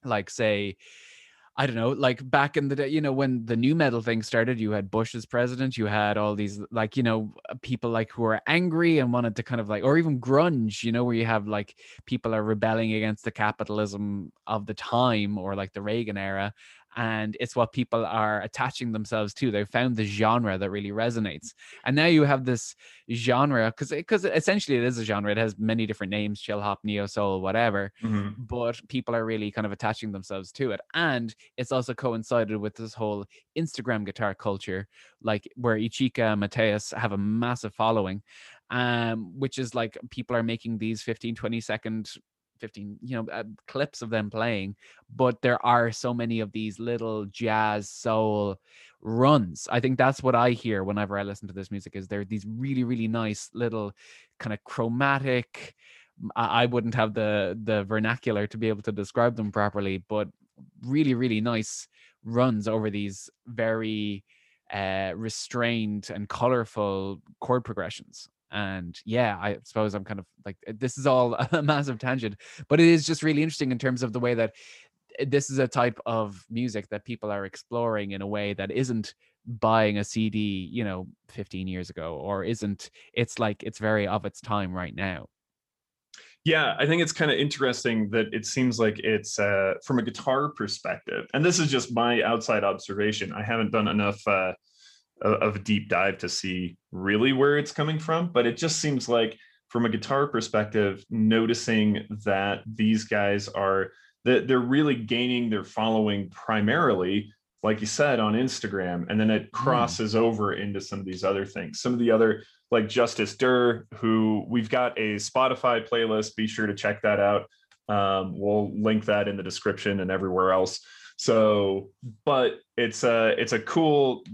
like 0.05 0.31
say 0.31 0.76
I 1.55 1.67
don't 1.67 1.77
know, 1.77 1.91
like 1.91 2.29
back 2.31 2.57
in 2.57 2.69
the 2.69 2.77
day, 2.77 2.88
you 2.88 3.03
know, 3.03 3.12
when 3.12 3.45
the 3.45 3.57
nu 3.57 3.75
metal 3.75 4.01
thing 4.01 4.23
started, 4.23 4.59
you 4.59 4.71
had 4.71 4.91
Bush 4.91 5.15
as 5.15 5.27
president, 5.27 5.77
you 5.77 5.85
had 5.85 6.17
all 6.17 6.35
these 6.35 6.59
like, 6.71 6.97
you 6.97 7.03
know, 7.03 7.35
uh, 7.51 7.55
people 7.61 7.91
like 7.91 8.11
who 8.11 8.25
are 8.25 8.41
angry 8.47 9.01
and 9.01 9.12
wanted 9.12 9.37
to 9.37 9.43
kind 9.43 9.61
of 9.61 9.69
like, 9.69 9.85
or 9.85 9.99
even 9.99 10.19
grunge, 10.19 10.83
you 10.83 10.93
know, 10.93 11.05
where 11.05 11.15
you 11.15 11.27
have 11.27 11.47
like 11.47 11.77
people 12.07 12.35
are 12.35 12.43
rebelling 12.43 12.95
against 12.95 13.25
the 13.25 13.31
capitalism 13.31 14.33
of 14.47 14.65
the 14.65 14.73
time 14.73 15.37
or 15.37 15.55
like 15.55 15.75
the 15.75 15.83
Reagan 15.83 16.17
era 16.17 16.55
and 16.96 17.37
it's 17.40 17.57
what 17.57 17.72
people 17.72 18.05
are 18.05 18.42
attaching 18.42 18.92
themselves 18.92 19.33
to. 19.35 19.50
They've 19.50 19.68
found 19.68 19.96
the 19.96 20.05
genre 20.05 20.59
that 20.59 20.70
really 20.70 20.90
resonates, 20.90 21.55
and 21.85 21.96
now 21.96 22.07
you 22.07 22.24
have 22.24 22.44
this 22.44 22.74
genre 23.11 23.70
because 23.70 23.90
because 23.90 24.24
essentially 24.24 24.78
it 24.78 24.85
is 24.85 24.98
a 24.98 25.05
genre. 25.05 25.33
It 25.33 25.38
has 25.38 25.59
many 25.59 25.87
different 25.87 26.11
names: 26.11 26.40
chill 26.40 26.61
hop, 26.61 26.81
neo 26.85 27.07
soul, 27.07 27.40
whatever. 27.40 27.92
Mm-hmm. 28.02 28.42
But 28.44 28.81
people 28.88 29.14
are 29.14 29.24
really 29.24 29.50
kind 29.50 29.66
of 29.66 29.72
attaching 29.72 30.12
themselves 30.12 30.52
to 30.52 30.72
it, 30.72 30.81
and 30.94 31.35
it's 31.57 31.72
also 31.72 31.94
coincided 31.94 32.57
with 32.57 32.74
this 32.74 32.94
whole 32.94 33.24
Instagram 33.59 34.05
guitar 34.05 34.35
culture, 34.35 34.88
like 35.22 35.48
where 35.57 35.76
Ichika 35.76 36.33
and 36.33 36.40
Mateus 36.40 36.92
have 36.96 37.12
a 37.12 37.18
massive 37.18 37.74
following, 37.74 38.22
um, 38.70 39.38
which 39.38 39.59
is 39.59 39.74
like 39.74 39.98
people 40.11 40.37
are 40.37 40.42
making 40.42 40.78
these 40.78 41.02
15, 41.02 41.35
20 41.35 41.61
second 41.61 42.11
15 42.62 42.96
you 43.03 43.16
know 43.16 43.27
uh, 43.33 43.42
clips 43.66 44.03
of 44.03 44.11
them 44.11 44.31
playing 44.31 44.77
but 45.14 45.42
there 45.42 45.64
are 45.66 45.92
so 45.92 46.14
many 46.14 46.40
of 46.40 46.53
these 46.53 46.79
little 46.79 47.27
jazz 47.27 47.90
soul 47.90 48.57
runs. 49.05 49.68
I 49.70 49.81
think 49.81 49.98
that's 49.98 50.22
what 50.22 50.37
i 50.37 50.51
hear 50.51 50.85
whenever 50.85 51.18
i 51.18 51.25
listen 51.25 51.48
to 51.48 51.55
this 51.55 51.72
music 51.72 51.96
is 51.96 52.07
there 52.07 52.20
are 52.20 52.25
these 52.25 52.46
really 52.46 52.85
really 52.85 53.09
nice 53.09 53.51
little 53.53 53.92
kind 54.38 54.55
of 54.55 54.62
chromatic 54.64 55.75
I 56.37 56.66
wouldn't 56.66 56.94
have 56.94 57.14
the 57.14 57.59
the 57.64 57.85
vernacular 57.85 58.46
to 58.46 58.59
be 58.59 58.68
able 58.68 58.83
to 58.83 58.92
describe 58.92 59.35
them 59.35 59.51
properly, 59.51 60.05
but 60.09 60.29
really, 60.87 61.14
really 61.14 61.40
nice 61.40 61.88
runs 62.25 62.68
over 62.68 62.90
these 62.90 63.31
very 63.46 64.25
uh, 64.72 65.12
restrained 65.16 66.11
and 66.14 66.29
colorful 66.29 67.20
chord 67.40 67.64
progressions 67.64 68.29
and 68.53 69.01
yeah 69.05 69.37
i 69.41 69.57
suppose 69.65 69.95
i'm 69.95 70.05
kind 70.05 70.21
of 70.21 70.27
like 70.45 70.57
eh, 70.67 70.73
this 70.77 70.99
is 70.99 71.07
all 71.07 71.35
a 71.53 71.62
massive 71.62 71.99
tangent 71.99 72.37
but 72.69 72.81
it 72.81 72.87
is 72.87 73.07
just 73.07 73.23
really 73.23 73.43
interesting 73.43 73.73
in 73.73 73.79
terms 73.79 74.03
of 74.03 74.12
the 74.12 74.21
way 74.21 74.35
that 74.35 74.53
eh, 75.19 75.25
this 75.27 75.51
is 75.51 75.59
a 75.59 75.67
type 75.67 75.99
of 76.07 76.45
music 76.51 76.88
that 76.88 77.05
people 77.05 77.31
are 77.31 77.45
exploring 77.45 78.12
in 78.12 78.23
a 78.23 78.27
way 78.27 78.53
that 78.53 78.71
isn't 78.71 79.15
buying 79.47 79.99
a 79.99 80.05
cd 80.05 80.38
you 80.38 80.85
know 80.85 81.09
15 81.31 81.67
years 81.67 81.91
ago 81.91 82.15
or 82.17 82.45
isn't 82.45 82.91
it's 83.12 83.38
like 83.38 83.62
it's 83.62 83.79
very 83.79 84.07
of 84.07 84.25
its 84.25 84.41
time 84.41 84.73
right 84.73 84.95
now. 84.95 85.27
Yeah 86.45 86.75
i 86.79 86.87
think 86.87 87.03
it's 87.03 87.12
kind 87.12 87.31
of 87.31 87.38
interesting 87.38 88.11
that 88.11 88.27
it 88.33 88.47
seems 88.47 88.79
like 88.79 88.99
it's 88.99 89.38
uh, 89.38 89.75
from 89.85 89.99
a 89.99 90.03
guitar 90.03 90.51
perspective 90.51 91.27
and 91.35 91.45
this 91.45 91.59
is 91.59 91.71
just 91.71 91.93
my 91.95 92.23
outside 92.23 92.65
observation 92.65 93.33
i 93.33 93.43
haven't 93.43 93.71
done 93.73 93.88
enough 93.88 94.21
uh, 94.27 94.53
of 95.22 95.56
a 95.56 95.58
deep 95.58 95.88
dive 95.88 96.18
to 96.18 96.28
see 96.28 96.76
really 96.90 97.32
where 97.32 97.58
it's 97.58 97.72
coming 97.72 97.98
from 97.98 98.30
but 98.32 98.46
it 98.46 98.56
just 98.56 98.80
seems 98.80 99.08
like 99.08 99.38
from 99.68 99.87
a 99.87 99.88
guitar 99.88 100.26
perspective 100.26 101.04
noticing 101.11 102.06
that 102.24 102.62
these 102.66 103.04
guys 103.04 103.48
are 103.48 103.90
that 104.24 104.46
they're 104.46 104.58
really 104.58 104.94
gaining 104.94 105.48
their 105.48 105.64
following 105.64 106.28
primarily 106.30 107.32
like 107.62 107.80
you 107.80 107.87
said 107.87 108.20
on 108.20 108.35
instagram 108.35 109.06
and 109.08 109.18
then 109.18 109.30
it 109.30 109.48
hmm. 109.52 109.64
crosses 109.64 110.14
mm. 110.14 110.18
over 110.18 110.52
into 110.52 110.80
some 110.80 110.98
of 110.98 111.04
these 111.04 111.24
other 111.24 111.46
things 111.46 111.80
some 111.80 111.92
of 111.92 111.98
the 111.98 112.11
other 112.11 112.42
like 112.70 112.88
justice 112.88 113.37
der 113.37 113.87
who 113.94 114.44
we've 114.48 114.70
got 114.70 114.98
a 114.98 115.16
spotify 115.16 115.87
playlist 115.87 116.37
be 116.37 116.46
sure 116.46 116.66
to 116.66 116.74
check 116.74 117.00
that 117.02 117.20
out 117.20 117.46
um, 117.88 118.38
we'll 118.38 118.70
link 118.80 119.04
that 119.06 119.28
in 119.28 119.37
the 119.37 119.42
description 119.42 120.00
and 120.00 120.11
everywhere 120.11 120.52
else 120.52 120.80
so 121.16 121.90
but 122.24 122.54
it's 122.76 123.04
a 123.04 123.35
it's 123.38 123.52
a 123.52 123.58
cool 123.58 124.24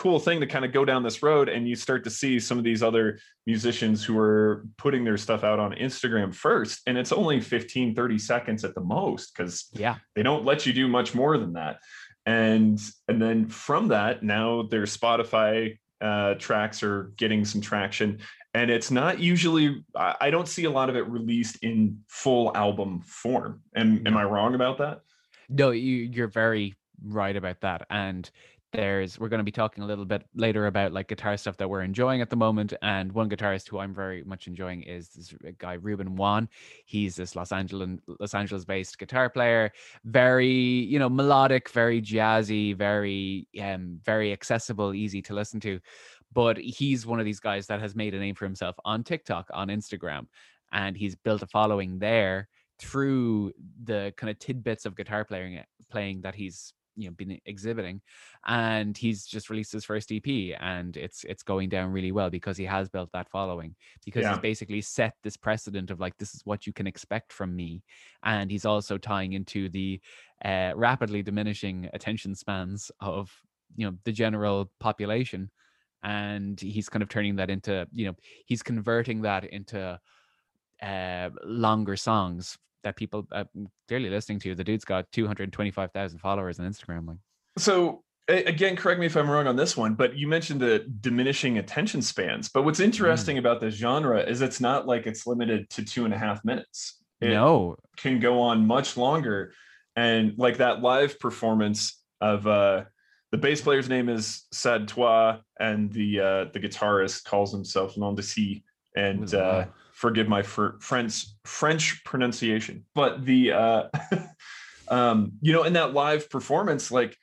cool 0.00 0.18
thing 0.18 0.40
to 0.40 0.46
kind 0.46 0.64
of 0.64 0.72
go 0.72 0.82
down 0.82 1.02
this 1.02 1.22
road 1.22 1.50
and 1.50 1.68
you 1.68 1.76
start 1.76 2.02
to 2.02 2.08
see 2.08 2.40
some 2.40 2.56
of 2.56 2.64
these 2.64 2.82
other 2.82 3.18
musicians 3.46 4.02
who 4.02 4.18
are 4.18 4.64
putting 4.78 5.04
their 5.04 5.18
stuff 5.18 5.44
out 5.44 5.58
on 5.58 5.72
Instagram 5.72 6.34
first 6.34 6.80
and 6.86 6.96
it's 6.96 7.12
only 7.12 7.38
15 7.38 7.94
30 7.94 8.18
seconds 8.18 8.64
at 8.64 8.74
the 8.74 8.80
most 8.80 9.34
cuz 9.34 9.68
yeah. 9.74 9.96
they 10.14 10.22
don't 10.22 10.46
let 10.46 10.64
you 10.64 10.72
do 10.72 10.88
much 10.88 11.14
more 11.14 11.36
than 11.36 11.52
that. 11.52 11.80
And 12.24 12.80
and 13.08 13.20
then 13.20 13.46
from 13.48 13.88
that 13.88 14.22
now 14.22 14.62
their 14.62 14.84
Spotify 14.84 15.78
uh, 16.00 16.32
tracks 16.36 16.82
are 16.82 17.12
getting 17.18 17.44
some 17.44 17.60
traction 17.60 18.20
and 18.54 18.70
it's 18.70 18.90
not 18.90 19.18
usually 19.18 19.84
I 19.94 20.30
don't 20.30 20.48
see 20.48 20.64
a 20.64 20.70
lot 20.70 20.88
of 20.88 20.96
it 20.96 21.06
released 21.08 21.58
in 21.62 21.98
full 22.08 22.56
album 22.56 23.02
form. 23.02 23.60
And 23.74 24.08
am 24.08 24.16
I 24.16 24.24
wrong 24.24 24.54
about 24.54 24.78
that? 24.78 25.02
No 25.50 25.72
you 25.72 25.96
you're 26.10 26.34
very 26.42 26.74
right 27.04 27.36
about 27.36 27.60
that. 27.60 27.86
And 27.90 28.30
there's 28.72 29.18
we're 29.18 29.28
going 29.28 29.38
to 29.38 29.44
be 29.44 29.50
talking 29.50 29.82
a 29.82 29.86
little 29.86 30.04
bit 30.04 30.24
later 30.34 30.66
about 30.66 30.92
like 30.92 31.08
guitar 31.08 31.36
stuff 31.36 31.56
that 31.56 31.68
we're 31.68 31.82
enjoying 31.82 32.20
at 32.20 32.30
the 32.30 32.36
moment 32.36 32.72
and 32.82 33.10
one 33.12 33.28
guitarist 33.28 33.68
who 33.68 33.78
i'm 33.78 33.92
very 33.92 34.22
much 34.24 34.46
enjoying 34.46 34.82
is 34.82 35.08
this 35.08 35.34
guy 35.58 35.74
ruben 35.74 36.14
wan 36.14 36.48
he's 36.84 37.16
this 37.16 37.34
los 37.34 37.50
angeles 37.50 37.98
los 38.20 38.34
angeles 38.34 38.64
based 38.64 38.98
guitar 38.98 39.28
player. 39.28 39.72
Very 40.04 40.48
you 40.48 40.98
know 40.98 41.08
melodic 41.08 41.68
very 41.70 42.00
jazzy 42.00 42.76
very 42.76 43.48
um 43.60 43.98
very 44.04 44.32
accessible 44.32 44.94
easy 44.94 45.22
to 45.22 45.34
listen 45.34 45.60
to. 45.60 45.80
But 46.32 46.58
he's 46.58 47.06
one 47.06 47.18
of 47.18 47.24
these 47.24 47.40
guys 47.40 47.66
that 47.66 47.80
has 47.80 47.96
made 47.96 48.14
a 48.14 48.18
name 48.18 48.36
for 48.36 48.44
himself 48.44 48.76
on 48.84 49.02
tiktok 49.02 49.48
on 49.52 49.68
instagram 49.68 50.26
and 50.72 50.96
he's 50.96 51.16
built 51.16 51.42
a 51.42 51.46
following 51.46 51.98
there 51.98 52.48
through 52.78 53.52
the 53.84 54.12
kind 54.16 54.30
of 54.30 54.38
tidbits 54.38 54.86
of 54.86 54.96
guitar 54.96 55.24
playing 55.24 55.60
playing 55.90 56.20
that 56.22 56.34
he's 56.34 56.72
you 57.00 57.08
know 57.08 57.14
been 57.16 57.38
exhibiting 57.46 58.00
and 58.46 58.96
he's 58.96 59.24
just 59.26 59.50
released 59.50 59.72
his 59.72 59.84
first 59.84 60.12
ep 60.12 60.26
and 60.60 60.96
it's 60.96 61.24
it's 61.24 61.42
going 61.42 61.68
down 61.68 61.90
really 61.90 62.12
well 62.12 62.30
because 62.30 62.56
he 62.56 62.64
has 62.64 62.88
built 62.88 63.10
that 63.12 63.28
following 63.28 63.74
because 64.04 64.22
yeah. 64.22 64.30
he's 64.30 64.40
basically 64.40 64.80
set 64.80 65.14
this 65.22 65.36
precedent 65.36 65.90
of 65.90 66.00
like 66.00 66.16
this 66.18 66.34
is 66.34 66.42
what 66.44 66.66
you 66.66 66.72
can 66.72 66.86
expect 66.86 67.32
from 67.32 67.56
me 67.56 67.82
and 68.24 68.50
he's 68.50 68.64
also 68.64 68.98
tying 68.98 69.32
into 69.32 69.68
the 69.70 70.00
uh, 70.44 70.72
rapidly 70.74 71.22
diminishing 71.22 71.88
attention 71.92 72.34
spans 72.34 72.90
of 73.00 73.30
you 73.76 73.86
know 73.86 73.96
the 74.04 74.12
general 74.12 74.70
population 74.80 75.50
and 76.02 76.60
he's 76.60 76.88
kind 76.88 77.02
of 77.02 77.08
turning 77.08 77.36
that 77.36 77.50
into 77.50 77.86
you 77.92 78.06
know 78.06 78.14
he's 78.46 78.62
converting 78.62 79.22
that 79.22 79.44
into 79.44 79.98
uh 80.82 81.28
longer 81.44 81.96
songs 81.96 82.58
that 82.82 82.96
people 82.96 83.26
uh, 83.32 83.44
clearly 83.88 84.10
listening 84.10 84.38
to. 84.40 84.54
The 84.54 84.64
dude's 84.64 84.84
got 84.84 85.10
225,000 85.12 86.18
followers 86.18 86.58
on 86.58 86.66
Instagram. 86.66 87.08
Like, 87.08 87.18
so 87.58 88.02
again, 88.28 88.76
correct 88.76 89.00
me 89.00 89.06
if 89.06 89.16
I'm 89.16 89.30
wrong 89.30 89.46
on 89.46 89.56
this 89.56 89.76
one, 89.76 89.94
but 89.94 90.16
you 90.16 90.28
mentioned 90.28 90.60
the 90.60 90.86
diminishing 91.00 91.58
attention 91.58 92.02
spans. 92.02 92.48
But 92.48 92.64
what's 92.64 92.80
interesting 92.80 93.36
mm. 93.36 93.40
about 93.40 93.60
this 93.60 93.74
genre 93.74 94.20
is 94.20 94.40
it's 94.42 94.60
not 94.60 94.86
like 94.86 95.06
it's 95.06 95.26
limited 95.26 95.68
to 95.70 95.84
two 95.84 96.04
and 96.04 96.14
a 96.14 96.18
half 96.18 96.44
minutes. 96.44 96.98
It 97.20 97.30
no, 97.30 97.76
can 97.96 98.18
go 98.18 98.40
on 98.40 98.66
much 98.66 98.96
longer, 98.96 99.52
and 99.94 100.34
like 100.38 100.56
that 100.58 100.80
live 100.80 101.18
performance 101.18 102.00
of 102.20 102.46
uh, 102.46 102.84
the 103.30 103.38
bass 103.38 103.60
player's 103.60 103.90
name 103.90 104.08
is 104.08 104.46
Sad 104.52 104.88
Toi, 104.88 105.38
and 105.58 105.92
the 105.92 106.20
uh, 106.20 106.44
the 106.52 106.60
guitarist 106.60 107.24
calls 107.24 107.52
himself 107.52 107.98
Non 107.98 108.14
de 108.14 108.64
and 108.96 109.34
uh, 109.34 109.66
forgive 110.00 110.28
my 110.28 110.40
fr- 110.40 110.78
French 110.80 111.26
French 111.44 112.02
pronunciation, 112.04 112.86
but 112.94 113.24
the 113.26 113.52
uh, 113.52 113.82
um, 114.88 115.32
you 115.42 115.52
know 115.52 115.64
in 115.64 115.74
that 115.74 115.92
live 115.92 116.30
performance, 116.30 116.90
like 116.90 117.16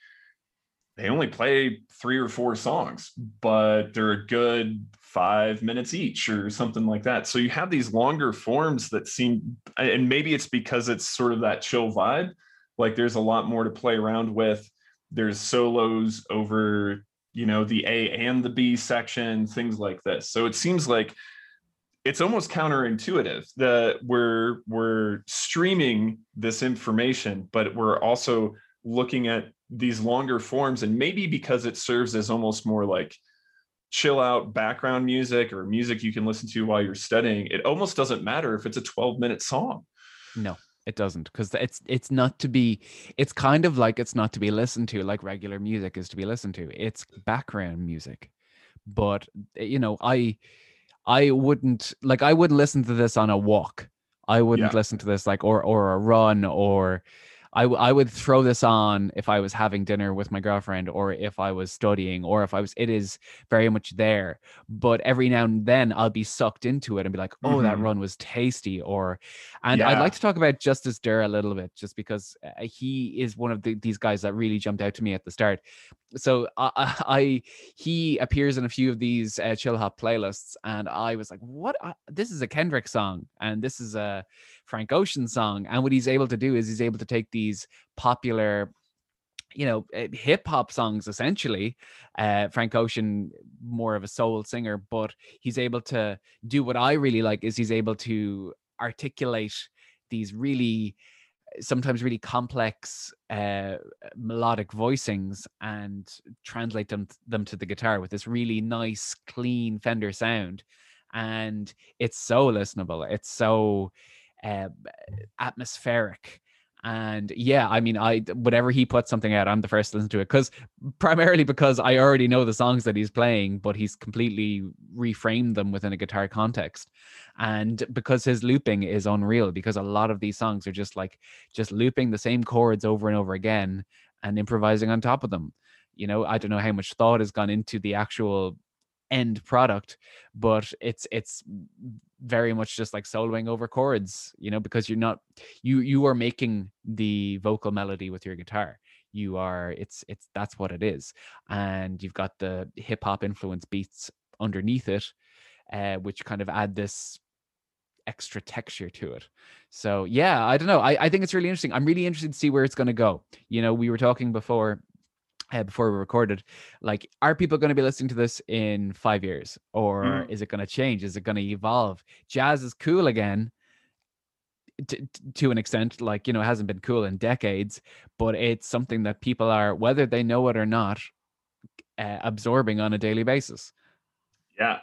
they 0.95 1.09
only 1.09 1.27
play 1.27 1.79
three 1.99 2.17
or 2.19 2.29
four 2.29 2.55
songs, 2.55 3.11
but 3.41 3.93
they're 3.93 4.11
a 4.11 4.27
good 4.27 4.85
five 5.01 5.63
minutes 5.63 5.95
each 5.95 6.29
or 6.29 6.51
something 6.51 6.85
like 6.85 7.03
that. 7.03 7.25
So 7.25 7.39
you 7.39 7.49
have 7.49 7.71
these 7.71 7.93
longer 7.93 8.31
forms 8.31 8.89
that 8.89 9.07
seem, 9.07 9.57
and 9.77 10.07
maybe 10.07 10.35
it's 10.35 10.47
because 10.47 10.87
it's 10.87 11.07
sort 11.07 11.33
of 11.33 11.41
that 11.41 11.63
chill 11.63 11.91
vibe. 11.91 12.31
Like 12.77 12.95
there's 12.95 13.15
a 13.15 13.19
lot 13.19 13.47
more 13.47 13.63
to 13.63 13.71
play 13.71 13.95
around 13.95 14.33
with. 14.33 14.69
There's 15.11 15.39
solos 15.39 16.25
over, 16.29 17.03
you 17.33 17.47
know, 17.47 17.63
the 17.63 17.85
A 17.87 18.11
and 18.11 18.43
the 18.43 18.49
B 18.49 18.75
section, 18.75 19.47
things 19.47 19.79
like 19.79 20.03
this. 20.03 20.29
So 20.29 20.45
it 20.45 20.53
seems 20.53 20.87
like 20.87 21.15
it's 22.07 22.21
almost 22.21 22.49
counterintuitive 22.49 23.45
that 23.57 23.97
we're 24.01 24.61
we're 24.65 25.23
streaming 25.27 26.19
this 26.37 26.63
information 26.63 27.47
but 27.51 27.75
we're 27.75 27.99
also 27.99 28.55
looking 28.85 29.27
at 29.27 29.49
these 29.69 29.99
longer 29.99 30.39
forms 30.39 30.83
and 30.83 30.97
maybe 30.97 31.27
because 31.27 31.65
it 31.65 31.75
serves 31.75 32.15
as 32.15 32.29
almost 32.29 32.65
more 32.65 32.85
like 32.85 33.13
chill 33.89 34.19
out 34.21 34.53
background 34.53 35.05
music 35.05 35.51
or 35.51 35.65
music 35.65 36.01
you 36.01 36.13
can 36.13 36.25
listen 36.25 36.47
to 36.47 36.65
while 36.65 36.81
you're 36.81 36.95
studying 36.95 37.47
it 37.47 37.65
almost 37.65 37.97
doesn't 37.97 38.23
matter 38.23 38.55
if 38.55 38.65
it's 38.65 38.77
a 38.77 38.81
12 38.81 39.19
minute 39.19 39.41
song. 39.41 39.85
No 40.35 40.55
it 40.85 40.95
doesn't 40.95 41.29
because 41.29 41.53
it's 41.55 41.81
it's 41.85 42.09
not 42.09 42.39
to 42.39 42.47
be 42.47 42.79
it's 43.17 43.33
kind 43.33 43.65
of 43.65 43.77
like 43.77 43.99
it's 43.99 44.15
not 44.15 44.31
to 44.31 44.39
be 44.39 44.49
listened 44.51 44.87
to 44.87 45.03
like 45.03 45.21
regular 45.21 45.59
music 45.59 45.97
is 45.97 46.07
to 46.07 46.15
be 46.15 46.25
listened 46.25 46.55
to. 46.55 46.69
It's 46.73 47.05
background 47.25 47.85
music. 47.85 48.31
But 48.85 49.27
eh, 49.57 49.63
you 49.63 49.79
know 49.79 49.97
i 49.99 50.37
I 51.07 51.31
wouldn't 51.31 51.93
like 52.03 52.21
I 52.21 52.33
wouldn't 52.33 52.57
listen 52.57 52.83
to 52.83 52.93
this 52.93 53.17
on 53.17 53.29
a 53.29 53.37
walk. 53.37 53.89
I 54.27 54.41
wouldn't 54.41 54.73
yeah. 54.73 54.77
listen 54.77 54.97
to 54.99 55.05
this 55.05 55.25
like 55.25 55.43
or 55.43 55.63
or 55.63 55.93
a 55.93 55.97
run 55.97 56.45
or 56.45 57.03
I, 57.53 57.63
w- 57.63 57.81
I 57.81 57.91
would 57.91 58.09
throw 58.09 58.43
this 58.43 58.63
on 58.63 59.11
if 59.15 59.29
I 59.29 59.39
was 59.39 59.51
having 59.51 59.83
dinner 59.83 60.13
with 60.13 60.31
my 60.31 60.39
girlfriend 60.39 60.89
or 60.89 61.11
if 61.11 61.39
I 61.39 61.51
was 61.51 61.71
studying 61.71 62.23
or 62.23 62.43
if 62.43 62.53
I 62.53 62.61
was, 62.61 62.71
it 62.77 62.87
is 62.87 63.17
very 63.49 63.67
much 63.67 63.95
there. 63.95 64.39
But 64.69 65.01
every 65.01 65.27
now 65.27 65.45
and 65.45 65.65
then 65.65 65.91
I'll 65.91 66.11
be 66.11 66.23
sucked 66.23 66.65
into 66.65 66.99
it 66.99 67.07
and 67.07 67.13
be 67.13 67.17
like, 67.17 67.33
oh, 67.43 67.49
mm-hmm. 67.49 67.63
that 67.63 67.79
run 67.79 67.99
was 67.99 68.15
tasty. 68.17 68.79
Or, 68.79 69.19
and 69.63 69.79
yeah. 69.79 69.89
I'd 69.89 69.99
like 69.99 70.13
to 70.13 70.19
talk 70.19 70.37
about 70.37 70.59
Justice 70.59 70.99
Der 70.99 71.21
a 71.21 71.27
little 71.27 71.55
bit 71.55 71.73
just 71.75 71.95
because 71.95 72.37
uh, 72.45 72.49
he 72.61 73.19
is 73.19 73.35
one 73.35 73.51
of 73.51 73.63
the, 73.63 73.73
these 73.73 73.97
guys 73.97 74.21
that 74.21 74.33
really 74.33 74.59
jumped 74.59 74.83
out 74.83 74.93
to 74.93 75.03
me 75.03 75.15
at 75.15 75.25
the 75.25 75.31
start. 75.31 75.59
So 76.15 76.47
I, 76.57 76.71
I 77.07 77.41
he 77.75 78.17
appears 78.19 78.57
in 78.57 78.65
a 78.65 78.69
few 78.69 78.89
of 78.89 78.99
these 78.99 79.39
uh, 79.39 79.55
chill 79.55 79.77
hop 79.77 79.99
playlists, 79.99 80.55
and 80.63 80.87
I 80.87 81.15
was 81.15 81.29
like, 81.29 81.39
"What? 81.41 81.75
Uh, 81.81 81.93
this 82.07 82.31
is 82.31 82.41
a 82.41 82.47
Kendrick 82.47 82.87
song, 82.87 83.27
and 83.41 83.61
this 83.61 83.79
is 83.79 83.95
a 83.95 84.23
Frank 84.65 84.91
Ocean 84.91 85.27
song. 85.27 85.65
And 85.67 85.83
what 85.83 85.91
he's 85.91 86.07
able 86.07 86.27
to 86.27 86.37
do 86.37 86.55
is 86.55 86.67
he's 86.67 86.81
able 86.81 86.99
to 86.99 87.05
take 87.05 87.29
these 87.31 87.67
popular 87.97 88.71
you 89.53 89.65
know 89.65 89.85
eh, 89.93 90.07
hip 90.11 90.45
hop 90.45 90.71
songs 90.71 91.07
essentially 91.07 91.75
uh 92.19 92.49
frank 92.49 92.75
ocean 92.75 93.31
more 93.65 93.95
of 93.95 94.03
a 94.03 94.07
soul 94.07 94.43
singer 94.43 94.77
but 94.89 95.13
he's 95.39 95.57
able 95.57 95.79
to 95.79 96.19
do 96.47 96.63
what 96.63 96.75
i 96.75 96.91
really 96.93 97.21
like 97.21 97.43
is 97.43 97.55
he's 97.55 97.71
able 97.71 97.95
to 97.95 98.53
articulate 98.81 99.55
these 100.09 100.33
really 100.33 100.95
sometimes 101.59 102.03
really 102.03 102.17
complex 102.17 103.13
uh 103.29 103.75
melodic 104.15 104.69
voicings 104.71 105.47
and 105.61 106.07
translate 106.43 106.87
them 106.89 107.07
them 107.27 107.45
to 107.45 107.55
the 107.55 107.65
guitar 107.65 107.99
with 107.99 108.11
this 108.11 108.27
really 108.27 108.61
nice 108.61 109.15
clean 109.27 109.79
fender 109.79 110.11
sound 110.11 110.63
and 111.13 111.73
it's 111.99 112.19
so 112.19 112.51
listenable 112.51 113.09
it's 113.09 113.31
so 113.31 113.91
uh, 114.43 114.67
atmospheric 115.39 116.41
and 116.83 117.33
yeah 117.35 117.67
i 117.69 117.79
mean 117.79 117.97
i 117.97 118.19
whenever 118.35 118.69
he 118.69 118.85
puts 118.85 119.09
something 119.09 119.33
out 119.33 119.47
i'm 119.47 119.61
the 119.61 119.67
first 119.67 119.91
to 119.91 119.97
listen 119.97 120.09
to 120.09 120.19
it 120.19 120.25
because 120.25 120.51
primarily 120.99 121.43
because 121.43 121.79
i 121.79 121.97
already 121.97 122.27
know 122.27 122.45
the 122.45 122.53
songs 122.53 122.83
that 122.83 122.95
he's 122.95 123.09
playing 123.09 123.57
but 123.57 123.75
he's 123.75 123.95
completely 123.95 124.63
reframed 124.97 125.55
them 125.55 125.71
within 125.71 125.93
a 125.93 125.97
guitar 125.97 126.27
context. 126.27 126.89
And 127.39 127.83
because 127.93 128.23
his 128.23 128.43
looping 128.43 128.83
is 128.83 129.05
unreal 129.05 129.51
because 129.51 129.77
a 129.77 129.81
lot 129.83 130.09
of 130.09 130.19
these 130.19 130.37
songs 130.37 130.65
are 130.65 130.71
just 130.71 130.95
like 130.95 131.19
just 131.53 131.71
looping 131.71 132.09
the 132.09 132.17
same 132.17 132.43
chords 132.43 132.83
over 132.83 133.07
and 133.07 133.17
over 133.17 133.33
again 133.33 133.85
and 134.23 134.39
improvising 134.39 134.89
on 134.89 135.01
top 135.01 135.23
of 135.23 135.29
them. 135.29 135.53
You 135.95 136.05
know 136.05 136.25
i 136.25 136.37
don't 136.37 136.51
know 136.51 136.59
how 136.59 136.71
much 136.73 136.93
thought 136.93 137.21
has 137.21 137.31
gone 137.31 137.49
into 137.49 137.79
the 137.79 137.95
actual 137.95 138.55
end 139.11 139.43
product 139.45 139.97
but 140.35 140.71
it's 140.81 141.07
it's 141.11 141.43
very 142.21 142.53
much 142.53 142.75
just 142.75 142.93
like 142.93 143.03
soloing 143.03 143.47
over 143.47 143.67
chords 143.67 144.33
you 144.39 144.49
know 144.49 144.59
because 144.59 144.89
you're 144.89 144.97
not 144.97 145.19
you 145.61 145.79
you 145.79 146.05
are 146.05 146.15
making 146.15 146.69
the 146.85 147.37
vocal 147.37 147.71
melody 147.71 148.09
with 148.09 148.25
your 148.25 148.35
guitar. 148.35 148.79
You 149.13 149.37
are 149.37 149.71
it's 149.77 150.03
it's 150.07 150.27
that's 150.33 150.57
what 150.59 150.71
it 150.71 150.83
is. 150.83 151.13
And 151.49 152.01
you've 152.01 152.13
got 152.13 152.37
the 152.39 152.69
hip 152.75 153.03
hop 153.03 153.23
influence 153.23 153.65
beats 153.65 154.11
underneath 154.39 154.89
it 154.89 155.05
uh, 155.71 155.95
which 155.97 156.23
kind 156.23 156.41
of 156.41 156.49
add 156.49 156.75
this 156.75 157.19
extra 158.05 158.39
texture 158.41 158.89
to 158.89 159.13
it. 159.13 159.27
So 159.69 160.05
yeah 160.05 160.45
i 160.45 160.57
don't 160.57 160.67
know. 160.67 160.79
I, 160.79 161.05
I 161.05 161.09
think 161.09 161.23
it's 161.23 161.33
really 161.33 161.49
interesting. 161.49 161.73
I'm 161.73 161.85
really 161.85 162.05
interested 162.05 162.31
to 162.31 162.39
see 162.39 162.49
where 162.49 162.63
it's 162.63 162.75
going 162.75 162.87
to 162.87 162.93
go. 162.93 163.23
You 163.49 163.61
know 163.61 163.73
we 163.73 163.89
were 163.89 163.97
talking 163.97 164.31
before 164.31 164.81
uh, 165.51 165.63
before 165.63 165.91
we 165.91 165.97
recorded 165.97 166.43
like 166.81 167.09
are 167.21 167.35
people 167.35 167.57
going 167.57 167.69
to 167.69 167.75
be 167.75 167.81
listening 167.81 168.09
to 168.09 168.15
this 168.15 168.41
in 168.47 168.93
five 168.93 169.23
years? 169.23 169.57
Or 169.73 170.03
mm. 170.03 170.29
is 170.29 170.41
it 170.41 170.49
going 170.49 170.59
to 170.59 170.67
change? 170.67 171.03
Is 171.03 171.15
it 171.15 171.21
going 171.21 171.37
to 171.37 171.41
evolve? 171.41 172.03
Jazz 172.27 172.63
is 172.63 172.73
cool 172.73 173.07
again 173.07 173.51
to, 174.87 175.07
to 175.35 175.51
an 175.51 175.57
extent 175.57 176.01
like 176.01 176.27
you 176.27 176.33
know 176.33 176.41
it 176.41 176.45
hasn't 176.45 176.67
been 176.67 176.79
cool 176.79 177.05
in 177.05 177.17
decades 177.17 177.81
but 178.19 178.35
it's 178.35 178.67
something 178.67 179.03
that 179.03 179.21
people 179.21 179.49
are 179.49 179.73
whether 179.73 180.05
they 180.05 180.23
know 180.23 180.47
it 180.49 180.57
or 180.57 180.65
not 180.65 180.99
uh, 181.97 182.19
absorbing 182.21 182.79
on 182.79 182.93
a 182.93 182.97
daily 182.97 183.23
basis. 183.23 183.73
Yeah. 184.59 184.79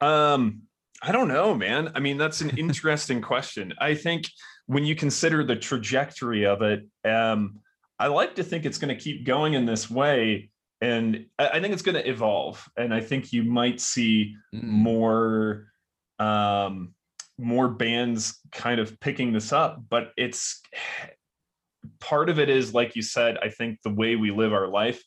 Um 0.00 0.62
i 1.02 1.12
don't 1.12 1.28
know 1.28 1.54
man. 1.54 1.92
I 1.94 2.00
mean 2.00 2.16
that's 2.16 2.40
an 2.40 2.50
interesting 2.56 3.20
question. 3.20 3.74
I 3.78 3.94
think 3.94 4.30
when 4.66 4.84
you 4.84 4.94
consider 4.94 5.44
the 5.44 5.56
trajectory 5.56 6.46
of 6.46 6.62
it 6.62 6.86
um 7.04 7.60
I 7.98 8.08
like 8.08 8.34
to 8.36 8.44
think 8.44 8.64
it's 8.64 8.78
going 8.78 8.94
to 8.96 9.00
keep 9.00 9.24
going 9.24 9.54
in 9.54 9.66
this 9.66 9.90
way. 9.90 10.50
And 10.80 11.26
I 11.38 11.60
think 11.60 11.72
it's 11.72 11.82
going 11.82 11.94
to 11.94 12.08
evolve. 12.08 12.68
And 12.76 12.92
I 12.92 13.00
think 13.00 13.32
you 13.32 13.44
might 13.44 13.80
see 13.80 14.36
mm. 14.54 14.62
more 14.62 15.66
um, 16.18 16.94
more 17.38 17.68
bands 17.68 18.38
kind 18.52 18.80
of 18.80 18.98
picking 19.00 19.32
this 19.32 19.52
up, 19.52 19.82
but 19.88 20.12
it's 20.16 20.62
part 22.00 22.28
of 22.28 22.38
it 22.38 22.48
is 22.48 22.74
like 22.74 22.96
you 22.96 23.02
said 23.02 23.36
i 23.42 23.48
think 23.48 23.80
the 23.82 23.90
way 23.90 24.16
we 24.16 24.30
live 24.30 24.52
our 24.52 24.68
life 24.68 25.02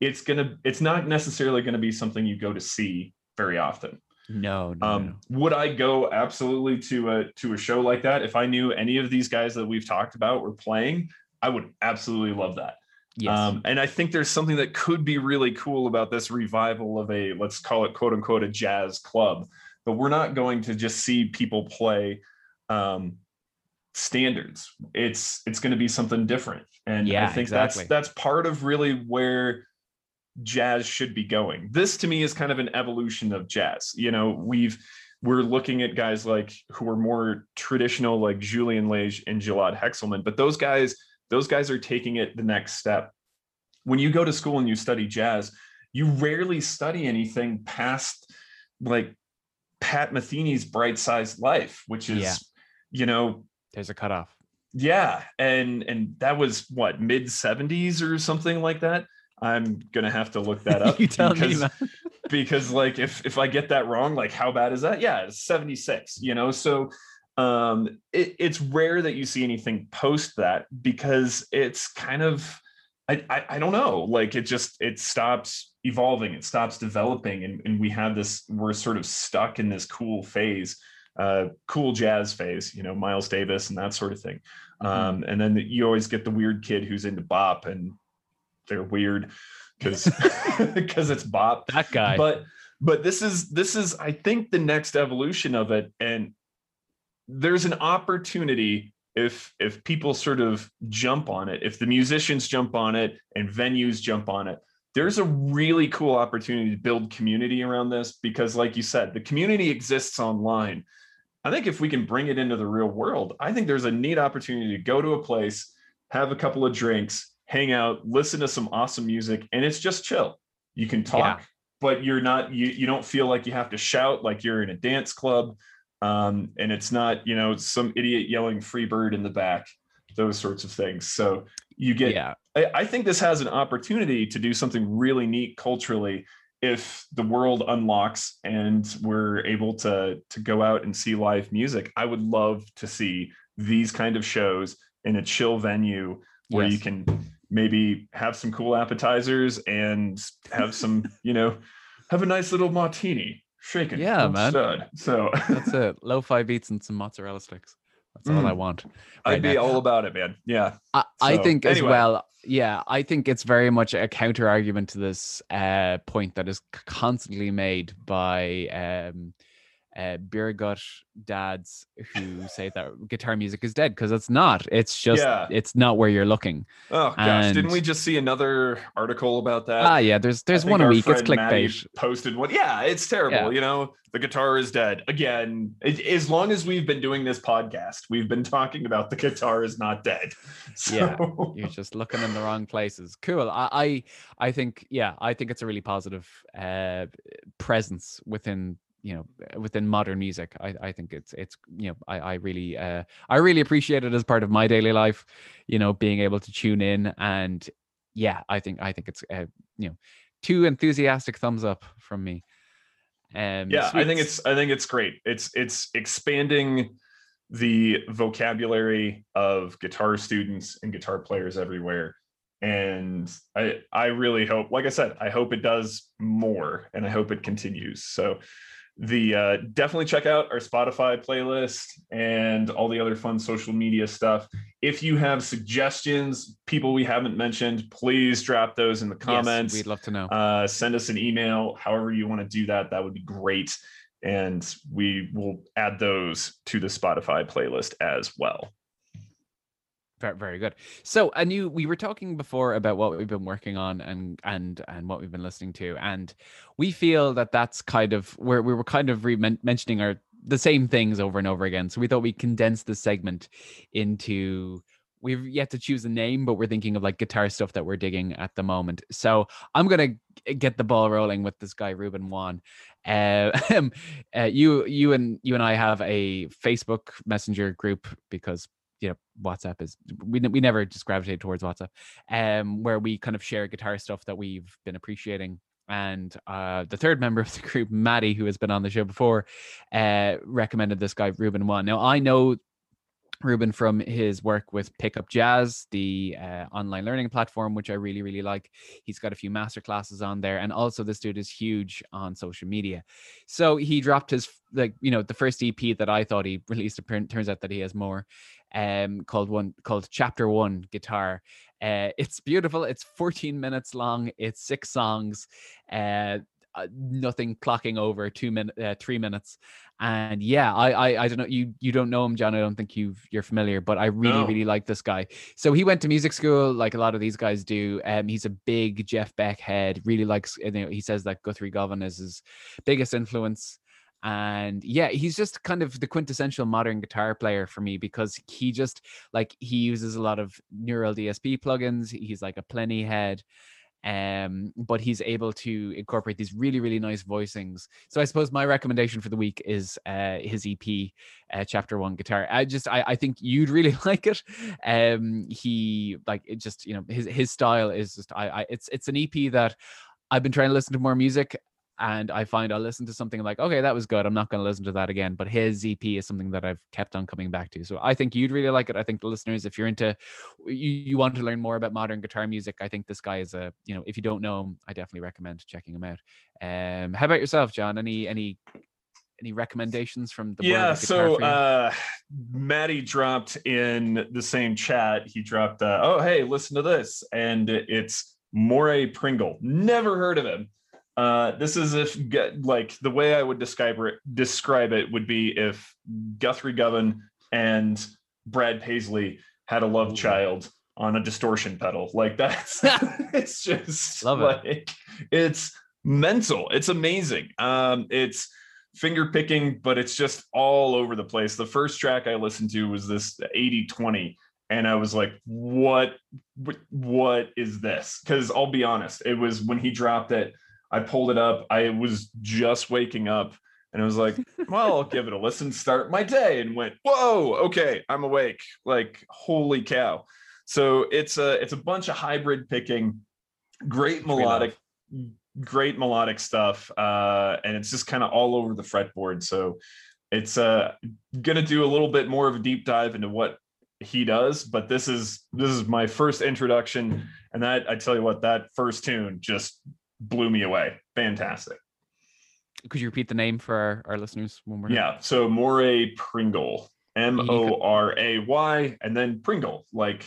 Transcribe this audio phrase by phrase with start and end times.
[0.00, 4.00] it's gonna it's not necessarily going to be something you go to see very often
[4.28, 5.38] no, no, um, no.
[5.38, 8.98] would i go absolutely to a to a show like that if i knew any
[8.98, 11.08] of these guys that we've talked about were playing
[11.42, 12.74] i would absolutely love that
[13.16, 13.38] Yes.
[13.38, 17.10] um, and I think there's something that could be really cool about this revival of
[17.10, 19.48] a, let's call it quote unquote, a jazz club.
[19.84, 22.20] But we're not going to just see people play
[22.68, 23.16] um,
[23.94, 24.70] standards.
[24.94, 26.64] It's it's going to be something different.
[26.86, 27.84] And Yeah, I think exactly.
[27.84, 29.66] that's that's part of really where
[30.42, 31.68] jazz should be going.
[31.72, 33.92] This to me is kind of an evolution of jazz.
[33.94, 34.78] You know, we've
[35.22, 40.24] we're looking at guys like who are more traditional, like Julian Lage and Gilad Hekselman,
[40.24, 40.94] but those guys
[41.30, 43.12] those guys are taking it the next step.
[43.84, 45.52] When you go to school and you study jazz,
[45.92, 48.32] you rarely study anything past
[48.80, 49.14] like
[49.80, 52.34] Pat Metheny's Bright Size Life, which is, Yeah.
[52.90, 54.34] you know, There's a cutoff.
[54.72, 59.06] yeah, and and that was what mid 70s or something like that.
[59.42, 61.70] I'm gonna have to look that up you tell me, because man.
[62.28, 65.00] because like if if I get that wrong, like how bad is that?
[65.00, 66.50] Yeah, it's 76, you know.
[66.50, 66.90] So
[67.36, 72.60] um it, it's rare that you see anything post that because it's kind of
[73.08, 77.60] I, I I don't know, like it just it stops evolving, it stops developing, and,
[77.64, 80.76] and we have this, we're sort of stuck in this cool phase,
[81.18, 84.40] uh cool jazz phase, you know, Miles Davis and that sort of thing.
[84.80, 87.92] Um, and then you always get the weird kid who's into bop and
[88.68, 89.30] they're weird
[89.78, 90.04] because
[90.74, 92.16] because it's bop That guy.
[92.16, 92.44] but
[92.80, 96.32] but this is this is i think the next evolution of it and
[97.38, 102.74] there's an opportunity if if people sort of jump on it if the musicians jump
[102.74, 104.58] on it and venues jump on it.
[104.94, 109.20] There's a really cool opportunity to build community around this because like you said the
[109.20, 110.84] community exists online.
[111.44, 113.90] I think if we can bring it into the real world i think there's a
[113.90, 115.72] neat opportunity to go to a place
[116.10, 120.04] have a couple of drinks hang out listen to some awesome music and it's just
[120.04, 120.38] chill.
[120.74, 121.42] You can talk
[121.80, 124.70] but you're not you you don't feel like you have to shout like you're in
[124.70, 125.56] a dance club
[126.02, 129.66] um, and it's not you know some idiot yelling free bird in the back
[130.16, 131.10] those sorts of things.
[131.10, 131.44] So
[131.76, 132.34] you get yeah.
[132.56, 136.26] I, I think this has an opportunity to do something really neat culturally
[136.62, 141.92] if the world unlocks and we're able to to go out and see live music.
[141.96, 146.78] I would love to see these kind of shows in a chill venue where you
[146.78, 147.06] can
[147.50, 150.20] maybe have some cool appetizers and
[150.52, 151.56] have some you know
[152.10, 154.50] have a nice little martini shaken Yeah, man.
[154.50, 154.88] stud.
[154.94, 155.96] so That's it.
[156.02, 157.76] Lo-fi beats and some mozzarella sticks.
[158.14, 158.56] That's all I Mm.
[158.56, 158.84] want.
[159.24, 159.62] i'd be now.
[159.62, 162.26] all about it man yeah I, I So, think as well.
[162.42, 166.60] Yeah, I think it's very much a counter argument to this uh, point that is
[166.86, 169.34] constantly made by um,
[169.96, 170.80] uh, beer gut
[171.24, 174.66] dads who say that guitar music is dead because it's not.
[174.70, 175.48] It's just Yeah.
[175.50, 176.64] it's not where you're looking.
[176.90, 180.18] oh gosh didn't we just see another article about that Ah, yeah.
[180.18, 181.06] There's there's one a week.
[181.08, 181.86] It's friend Maddie clickbait.
[181.96, 182.50] Posted one.
[182.50, 183.36] Yeah, it's terrible.
[183.36, 183.50] Yeah.
[183.50, 185.74] You know, the guitar is dead again.
[185.82, 189.64] It, as long as we've been doing this podcast, we've been talking about the guitar
[189.64, 190.32] is not dead.
[190.76, 191.16] So, Yeah,
[191.56, 193.16] You're just looking in the wrong places.
[193.20, 193.50] Cool.
[193.50, 194.02] I, I
[194.38, 197.06] I think yeah, I think it's a really positive uh
[197.58, 200.56] presence within you know uh, within modern music.
[200.60, 204.12] I I think it's it's you know I I really uh I really appreciate it
[204.12, 205.24] as part of my daily life.
[205.66, 207.68] You know, being able to tune in and
[208.14, 209.46] yeah, I think I think it's uh,
[209.78, 209.96] you know
[210.42, 212.44] two enthusiastic thumbs up from me.
[213.34, 215.14] Um, yeah, I think it's I think it's great.
[215.24, 216.96] It's it's expanding
[217.50, 222.16] the vocabulary of guitar students and guitar players everywhere.
[222.62, 227.08] And I I really hope, like I said, I hope it does more and I
[227.08, 228.04] hope it continues.
[228.04, 228.40] So
[229.02, 234.06] the uh, definitely check out our Spotify playlist and all the other fun social media
[234.06, 234.46] stuff.
[234.82, 239.74] If you have suggestions, people we haven't mentioned, please drop those in the Yes, comments
[239.74, 240.26] we'd love to know.
[240.26, 243.74] uh, send us an email however you want to do that that would be great
[244.22, 248.68] and we will add those to the spotify playlist as well
[250.20, 250.74] Very, good.
[251.02, 254.82] So, I knew we were talking before about what we've been working on and and
[254.86, 256.32] and what we've been listening to, and
[256.76, 260.58] we feel that that's kind of where we were kind of re- mentioning our the
[260.58, 261.88] same things over and over again.
[261.88, 263.48] So we thought we'd condense this segment
[263.92, 264.82] into.
[265.22, 267.98] We've yet to choose a name, but we're thinking of like guitar stuff that we're
[267.98, 269.02] digging at the moment.
[269.10, 270.14] So I'm gonna
[270.58, 272.62] get the ball rolling with this guy Ruben Wan.
[273.06, 273.50] Uh,
[274.36, 278.66] uh, you, you and you and I have a Facebook Messenger group because
[279.00, 281.88] you know WhatsApp is we we never just gravitate towards WhatsApp,
[282.30, 285.60] um, where we kind of share guitar stuff that we've been appreciating.
[285.88, 289.04] And uh, the third member of the group, Maddie, who has been on the show
[289.04, 289.46] before,
[289.92, 291.84] uh, recommended this guy Ruben Wan.
[291.84, 292.56] Now I know
[293.42, 298.20] Ruben from his work with Pickup Jazz, the uh, online learning platform, which I really,
[298.20, 298.70] really like.
[299.04, 300.58] He's got a few master classes on there.
[300.58, 303.02] And also, this dude is huge on social media.
[303.46, 307.00] So he dropped his, like, you know, the first EP that I thought he released.
[307.08, 308.26] Turns out that he has more,
[308.74, 311.42] um, called one, called Chapter One Guitar.
[311.82, 312.84] Uh, it's beautiful.
[312.84, 314.30] It's 14 minutes long.
[314.38, 315.48] It's six songs.
[315.90, 316.38] Uh,
[316.74, 319.58] uh, nothing clocking over two minutes, uh, three minutes.
[319.98, 321.46] And yeah, I, I, I don't know.
[321.46, 322.54] You, you don't know him, John.
[322.54, 324.46] I don't think you you're familiar, but I really, no.
[324.46, 325.26] really like this guy.
[325.56, 328.00] So he went to music school, like a lot of these guys do.
[328.04, 330.00] Um, he's a big Jeff Beck head.
[330.04, 330.56] Really likes.
[330.58, 332.42] You know, he says that Guthrie Govan is his
[332.86, 333.78] biggest influence
[334.22, 338.70] and yeah he's just kind of the quintessential modern guitar player for me because he
[338.70, 339.00] just
[339.32, 343.42] like he uses a lot of neural dsp plugins he's like a Plini head
[344.02, 347.86] um but he's able to incorporate these really really nice voicings.
[348.08, 351.10] So i suppose my recommendation for the week is uh his ep
[351.52, 352.46] uh, chapter one guitar.
[352.50, 354.42] I just I, I think you'd really like it.
[354.86, 358.88] Um he like it just you know his his style is just i, I it's
[358.90, 359.76] it's an ep that
[360.30, 361.60] I've been trying to listen to more music
[362.00, 364.24] and I find I'll listen to something like, okay, that was good.
[364.24, 365.34] I'm not going to listen to that again.
[365.34, 367.84] But his EP is something that I've kept on coming back to.
[367.84, 368.96] So I think you'd really like it.
[368.96, 370.16] I think the listeners, if you're into,
[370.66, 373.52] you, you want to learn more about modern guitar music, I think this guy is
[373.52, 376.18] a, you know, if you don't know him, I definitely recommend checking him out.
[376.62, 377.98] Um, how about yourself, John?
[377.98, 378.58] Any any
[379.42, 381.90] any recommendations from the yeah so uh
[382.52, 387.70] maddie dropped in the same chat he dropped uh, oh hey listen to this and
[387.70, 390.68] it's Moray Pringle never heard of him
[391.16, 392.16] uh, this is if
[392.62, 395.94] like the way I would describe it describe it would be if
[396.38, 398.04] Guthrie Govan and
[398.46, 402.10] Brad Paisley had a love child on a distortion pedal.
[402.14, 402.80] Like that's
[403.32, 404.90] it's just Love like it.
[405.30, 405.72] it's
[406.04, 406.68] mental.
[406.70, 407.48] It's amazing.
[407.58, 408.48] Um, it's
[408.94, 411.56] finger picking, but it's just all over the place.
[411.56, 414.36] The first track I listened to was this 80-20
[414.68, 416.14] and I was like, what
[416.90, 418.20] what is this?
[418.22, 420.54] Because I'll be honest, it was when he dropped it
[420.90, 421.66] I pulled it up.
[421.70, 423.54] I was just waking up
[423.92, 424.36] and I was like,
[424.68, 428.60] well, I'll give it a listen, start my day, and went, whoa, okay, I'm awake.
[428.84, 430.24] Like, holy cow.
[430.64, 433.20] So it's a it's a bunch of hybrid picking,
[433.88, 434.76] great melodic,
[435.60, 436.90] great melodic stuff.
[436.96, 439.42] Uh, and it's just kind of all over the fretboard.
[439.42, 439.78] So
[440.30, 440.92] it's uh
[441.40, 443.58] gonna do a little bit more of a deep dive into what
[443.98, 447.28] he does, but this is this is my first introduction.
[447.52, 449.80] And that I tell you what, that first tune just
[450.20, 450.94] blew me away.
[451.16, 451.78] Fantastic.
[452.88, 454.90] Could you repeat the name for our, our listeners one more?
[454.90, 455.18] Yeah.
[455.20, 460.26] So Moray Pringle, M O R A Y, and then Pringle, like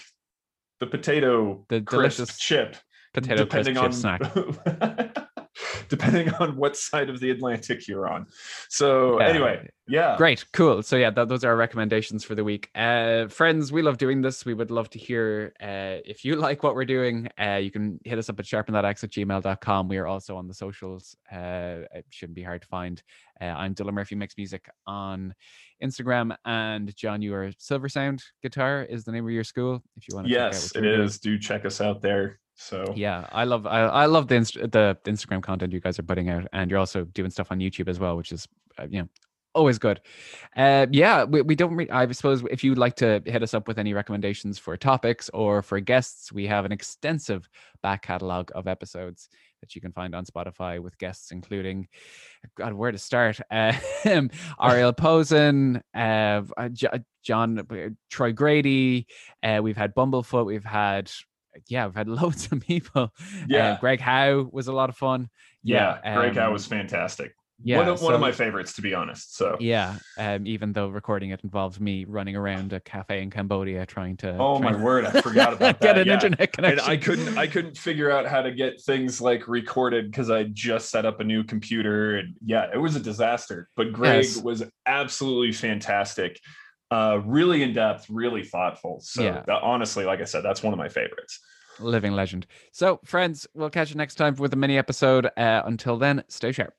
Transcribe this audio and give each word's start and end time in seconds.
the 0.79 0.87
potato, 0.87 1.65
the 1.69 1.79
delicious 1.81 2.37
chip, 2.37 2.75
potato 3.13 3.45
crisp 3.45 3.69
on, 3.69 3.75
chip 3.75 3.93
snack. 3.93 4.21
depending 5.89 6.29
on 6.35 6.55
what 6.55 6.75
side 6.75 7.09
of 7.09 7.19
the 7.19 7.29
Atlantic 7.31 7.87
you're 7.87 8.07
on. 8.07 8.25
So 8.69 9.19
yeah. 9.19 9.27
anyway, 9.27 9.69
yeah. 9.87 10.17
Great, 10.17 10.45
cool. 10.53 10.81
So 10.81 10.95
yeah, 10.95 11.09
that, 11.11 11.27
those 11.27 11.43
are 11.43 11.49
our 11.49 11.55
recommendations 11.55 12.23
for 12.23 12.35
the 12.35 12.43
week. 12.43 12.69
Uh, 12.73 13.27
friends, 13.27 13.71
we 13.71 13.81
love 13.81 13.97
doing 13.97 14.21
this. 14.21 14.45
We 14.45 14.53
would 14.53 14.71
love 14.71 14.89
to 14.91 14.99
hear 14.99 15.53
uh, 15.61 16.01
if 16.05 16.25
you 16.25 16.35
like 16.37 16.63
what 16.63 16.75
we're 16.75 16.85
doing. 16.85 17.29
Uh, 17.39 17.59
you 17.61 17.71
can 17.71 17.99
hit 18.03 18.17
us 18.17 18.29
up 18.29 18.39
at 18.39 18.45
sharpenthataxe 18.45 19.03
at 19.03 19.11
gmail.com. 19.11 19.87
We 19.87 19.97
are 19.97 20.07
also 20.07 20.37
on 20.37 20.47
the 20.47 20.53
socials. 20.53 21.15
Uh, 21.31 21.85
it 21.93 22.05
shouldn't 22.09 22.35
be 22.35 22.43
hard 22.43 22.61
to 22.61 22.67
find. 22.67 23.01
Uh, 23.41 23.45
I'm 23.45 23.75
Dylan 23.75 23.93
Murphy 23.93 24.15
Makes 24.15 24.37
Music 24.37 24.69
on 24.87 25.33
Instagram, 25.83 26.35
and 26.45 26.95
John, 26.95 27.21
you 27.21 27.33
are 27.33 27.51
Silver 27.57 27.89
Sound 27.89 28.23
Guitar 28.41 28.83
is 28.83 29.03
the 29.03 29.11
name 29.11 29.25
of 29.25 29.31
your 29.31 29.43
school. 29.43 29.83
If 29.97 30.07
you 30.07 30.15
want 30.15 30.27
to, 30.27 30.33
yes, 30.33 30.75
it 30.75 30.85
is. 30.85 31.19
Do 31.19 31.37
check 31.37 31.65
us 31.65 31.81
out 31.81 32.01
there. 32.01 32.39
So 32.55 32.93
yeah, 32.95 33.27
I 33.31 33.45
love 33.45 33.65
I, 33.65 33.81
I 33.81 34.05
love 34.05 34.27
the 34.27 34.35
inst- 34.35 34.71
the 34.71 34.97
Instagram 35.05 35.41
content 35.41 35.73
you 35.73 35.79
guys 35.79 35.97
are 35.99 36.03
putting 36.03 36.29
out, 36.29 36.47
and 36.53 36.69
you're 36.69 36.79
also 36.79 37.05
doing 37.05 37.31
stuff 37.31 37.51
on 37.51 37.59
YouTube 37.59 37.87
as 37.87 37.99
well, 37.99 38.15
which 38.15 38.31
is 38.31 38.47
uh, 38.77 38.87
you 38.89 39.01
know 39.01 39.09
always 39.55 39.77
good. 39.77 40.01
Uh, 40.55 40.87
yeah, 40.91 41.23
we, 41.23 41.41
we 41.41 41.55
don't. 41.55 41.75
Re- 41.75 41.89
I 41.89 42.09
suppose 42.11 42.43
if 42.51 42.63
you'd 42.63 42.77
like 42.77 42.95
to 42.97 43.21
hit 43.25 43.43
us 43.43 43.53
up 43.53 43.67
with 43.67 43.79
any 43.79 43.93
recommendations 43.93 44.59
for 44.59 44.75
topics 44.77 45.29
or 45.33 45.61
for 45.61 45.79
guests, 45.79 46.31
we 46.31 46.47
have 46.47 46.65
an 46.65 46.71
extensive 46.71 47.49
back 47.81 48.03
catalog 48.03 48.51
of 48.55 48.67
episodes 48.67 49.29
that 49.61 49.75
you 49.75 49.81
can 49.81 49.93
find 49.93 50.13
on 50.13 50.25
Spotify 50.25 50.79
with 50.79 50.97
guests 50.97 51.31
including, 51.31 51.87
God, 52.57 52.73
where 52.73 52.91
to 52.91 52.97
start? 52.97 53.39
Uh, 53.51 53.73
Ariel 54.61 54.91
Posen, 54.91 55.81
uh, 55.93 56.41
John 57.23 57.59
uh, 57.59 57.89
Troy 58.09 58.33
Grady. 58.33 59.07
Uh, 59.41 59.61
we've 59.63 59.77
had 59.77 59.95
Bumblefoot. 59.95 60.45
We've 60.45 60.63
had 60.63 61.09
yeah, 61.67 61.85
we've 61.85 61.95
had 61.95 62.07
loads 62.21 62.51
of 62.51 62.61
people. 62.61 63.13
Yeah, 63.47 63.73
uh, 63.73 63.79
Greg 63.79 63.99
Howe 63.99 64.49
was 64.51 64.67
a 64.67 64.73
lot 64.73 64.89
of 64.89 64.97
fun. 64.97 65.29
Yeah, 65.63 65.99
yeah 66.03 66.15
Greg 66.15 66.37
um, 66.37 66.43
Howe 66.43 66.51
was 66.51 66.65
fantastic. 66.65 67.33
Yeah, 67.65 67.77
one 67.77 67.87
of, 67.87 67.99
so, 67.99 68.05
one 68.05 68.13
of 68.13 68.19
my 68.19 68.31
favorites, 68.31 68.73
to 68.73 68.81
be 68.81 68.93
honest. 68.93 69.37
So 69.37 69.55
yeah, 69.59 69.95
um, 70.17 70.45
even 70.45 70.73
though 70.73 70.89
recording 70.89 71.29
it 71.29 71.39
involves 71.43 71.79
me 71.79 72.03
running 72.03 72.35
around 72.35 72.73
a 72.73 72.81
cafe 72.81 73.21
in 73.21 73.29
Cambodia 73.29 73.85
trying 73.85 74.17
to. 74.17 74.35
Oh 74.37 74.59
my 74.59 74.75
word! 74.75 75.05
I 75.05 75.21
forgot 75.21 75.53
about 75.53 75.79
that. 75.79 75.81
get 75.81 75.97
an 75.97 76.07
yeah. 76.07 76.13
internet 76.15 76.51
connection. 76.51 76.79
And 76.79 76.89
I 76.89 76.97
couldn't. 76.97 77.37
I 77.37 77.47
couldn't 77.47 77.77
figure 77.77 78.11
out 78.11 78.25
how 78.25 78.41
to 78.41 78.51
get 78.51 78.81
things 78.81 79.21
like 79.21 79.47
recorded 79.47 80.11
because 80.11 80.29
I 80.29 80.43
just 80.43 80.89
set 80.89 81.05
up 81.05 81.21
a 81.21 81.23
new 81.23 81.43
computer, 81.43 82.17
and 82.17 82.35
yeah, 82.43 82.67
it 82.73 82.77
was 82.77 82.97
a 82.97 82.99
disaster. 82.99 83.69
But 83.77 83.93
Greg 83.93 84.23
yes. 84.23 84.37
was 84.37 84.63
absolutely 84.85 85.53
fantastic 85.53 86.41
uh, 86.91 87.21
really 87.25 87.63
in 87.63 87.73
depth, 87.73 88.09
really 88.09 88.43
thoughtful. 88.43 88.99
So 89.01 89.23
yeah. 89.23 89.43
that, 89.47 89.61
honestly, 89.61 90.05
like 90.05 90.21
I 90.21 90.25
said, 90.25 90.43
that's 90.43 90.63
one 90.63 90.73
of 90.73 90.79
my 90.79 90.89
favorites. 90.89 91.39
Living 91.79 92.13
legend. 92.13 92.45
So, 92.71 92.99
friends, 93.03 93.47
we'll 93.55 93.69
catch 93.69 93.89
you 93.89 93.95
next 93.95 94.15
time 94.15 94.35
with 94.35 94.53
a 94.53 94.55
mini 94.55 94.77
episode. 94.77 95.25
Uh, 95.37 95.63
until 95.65 95.97
then, 95.97 96.23
stay 96.27 96.51
sharp. 96.51 96.75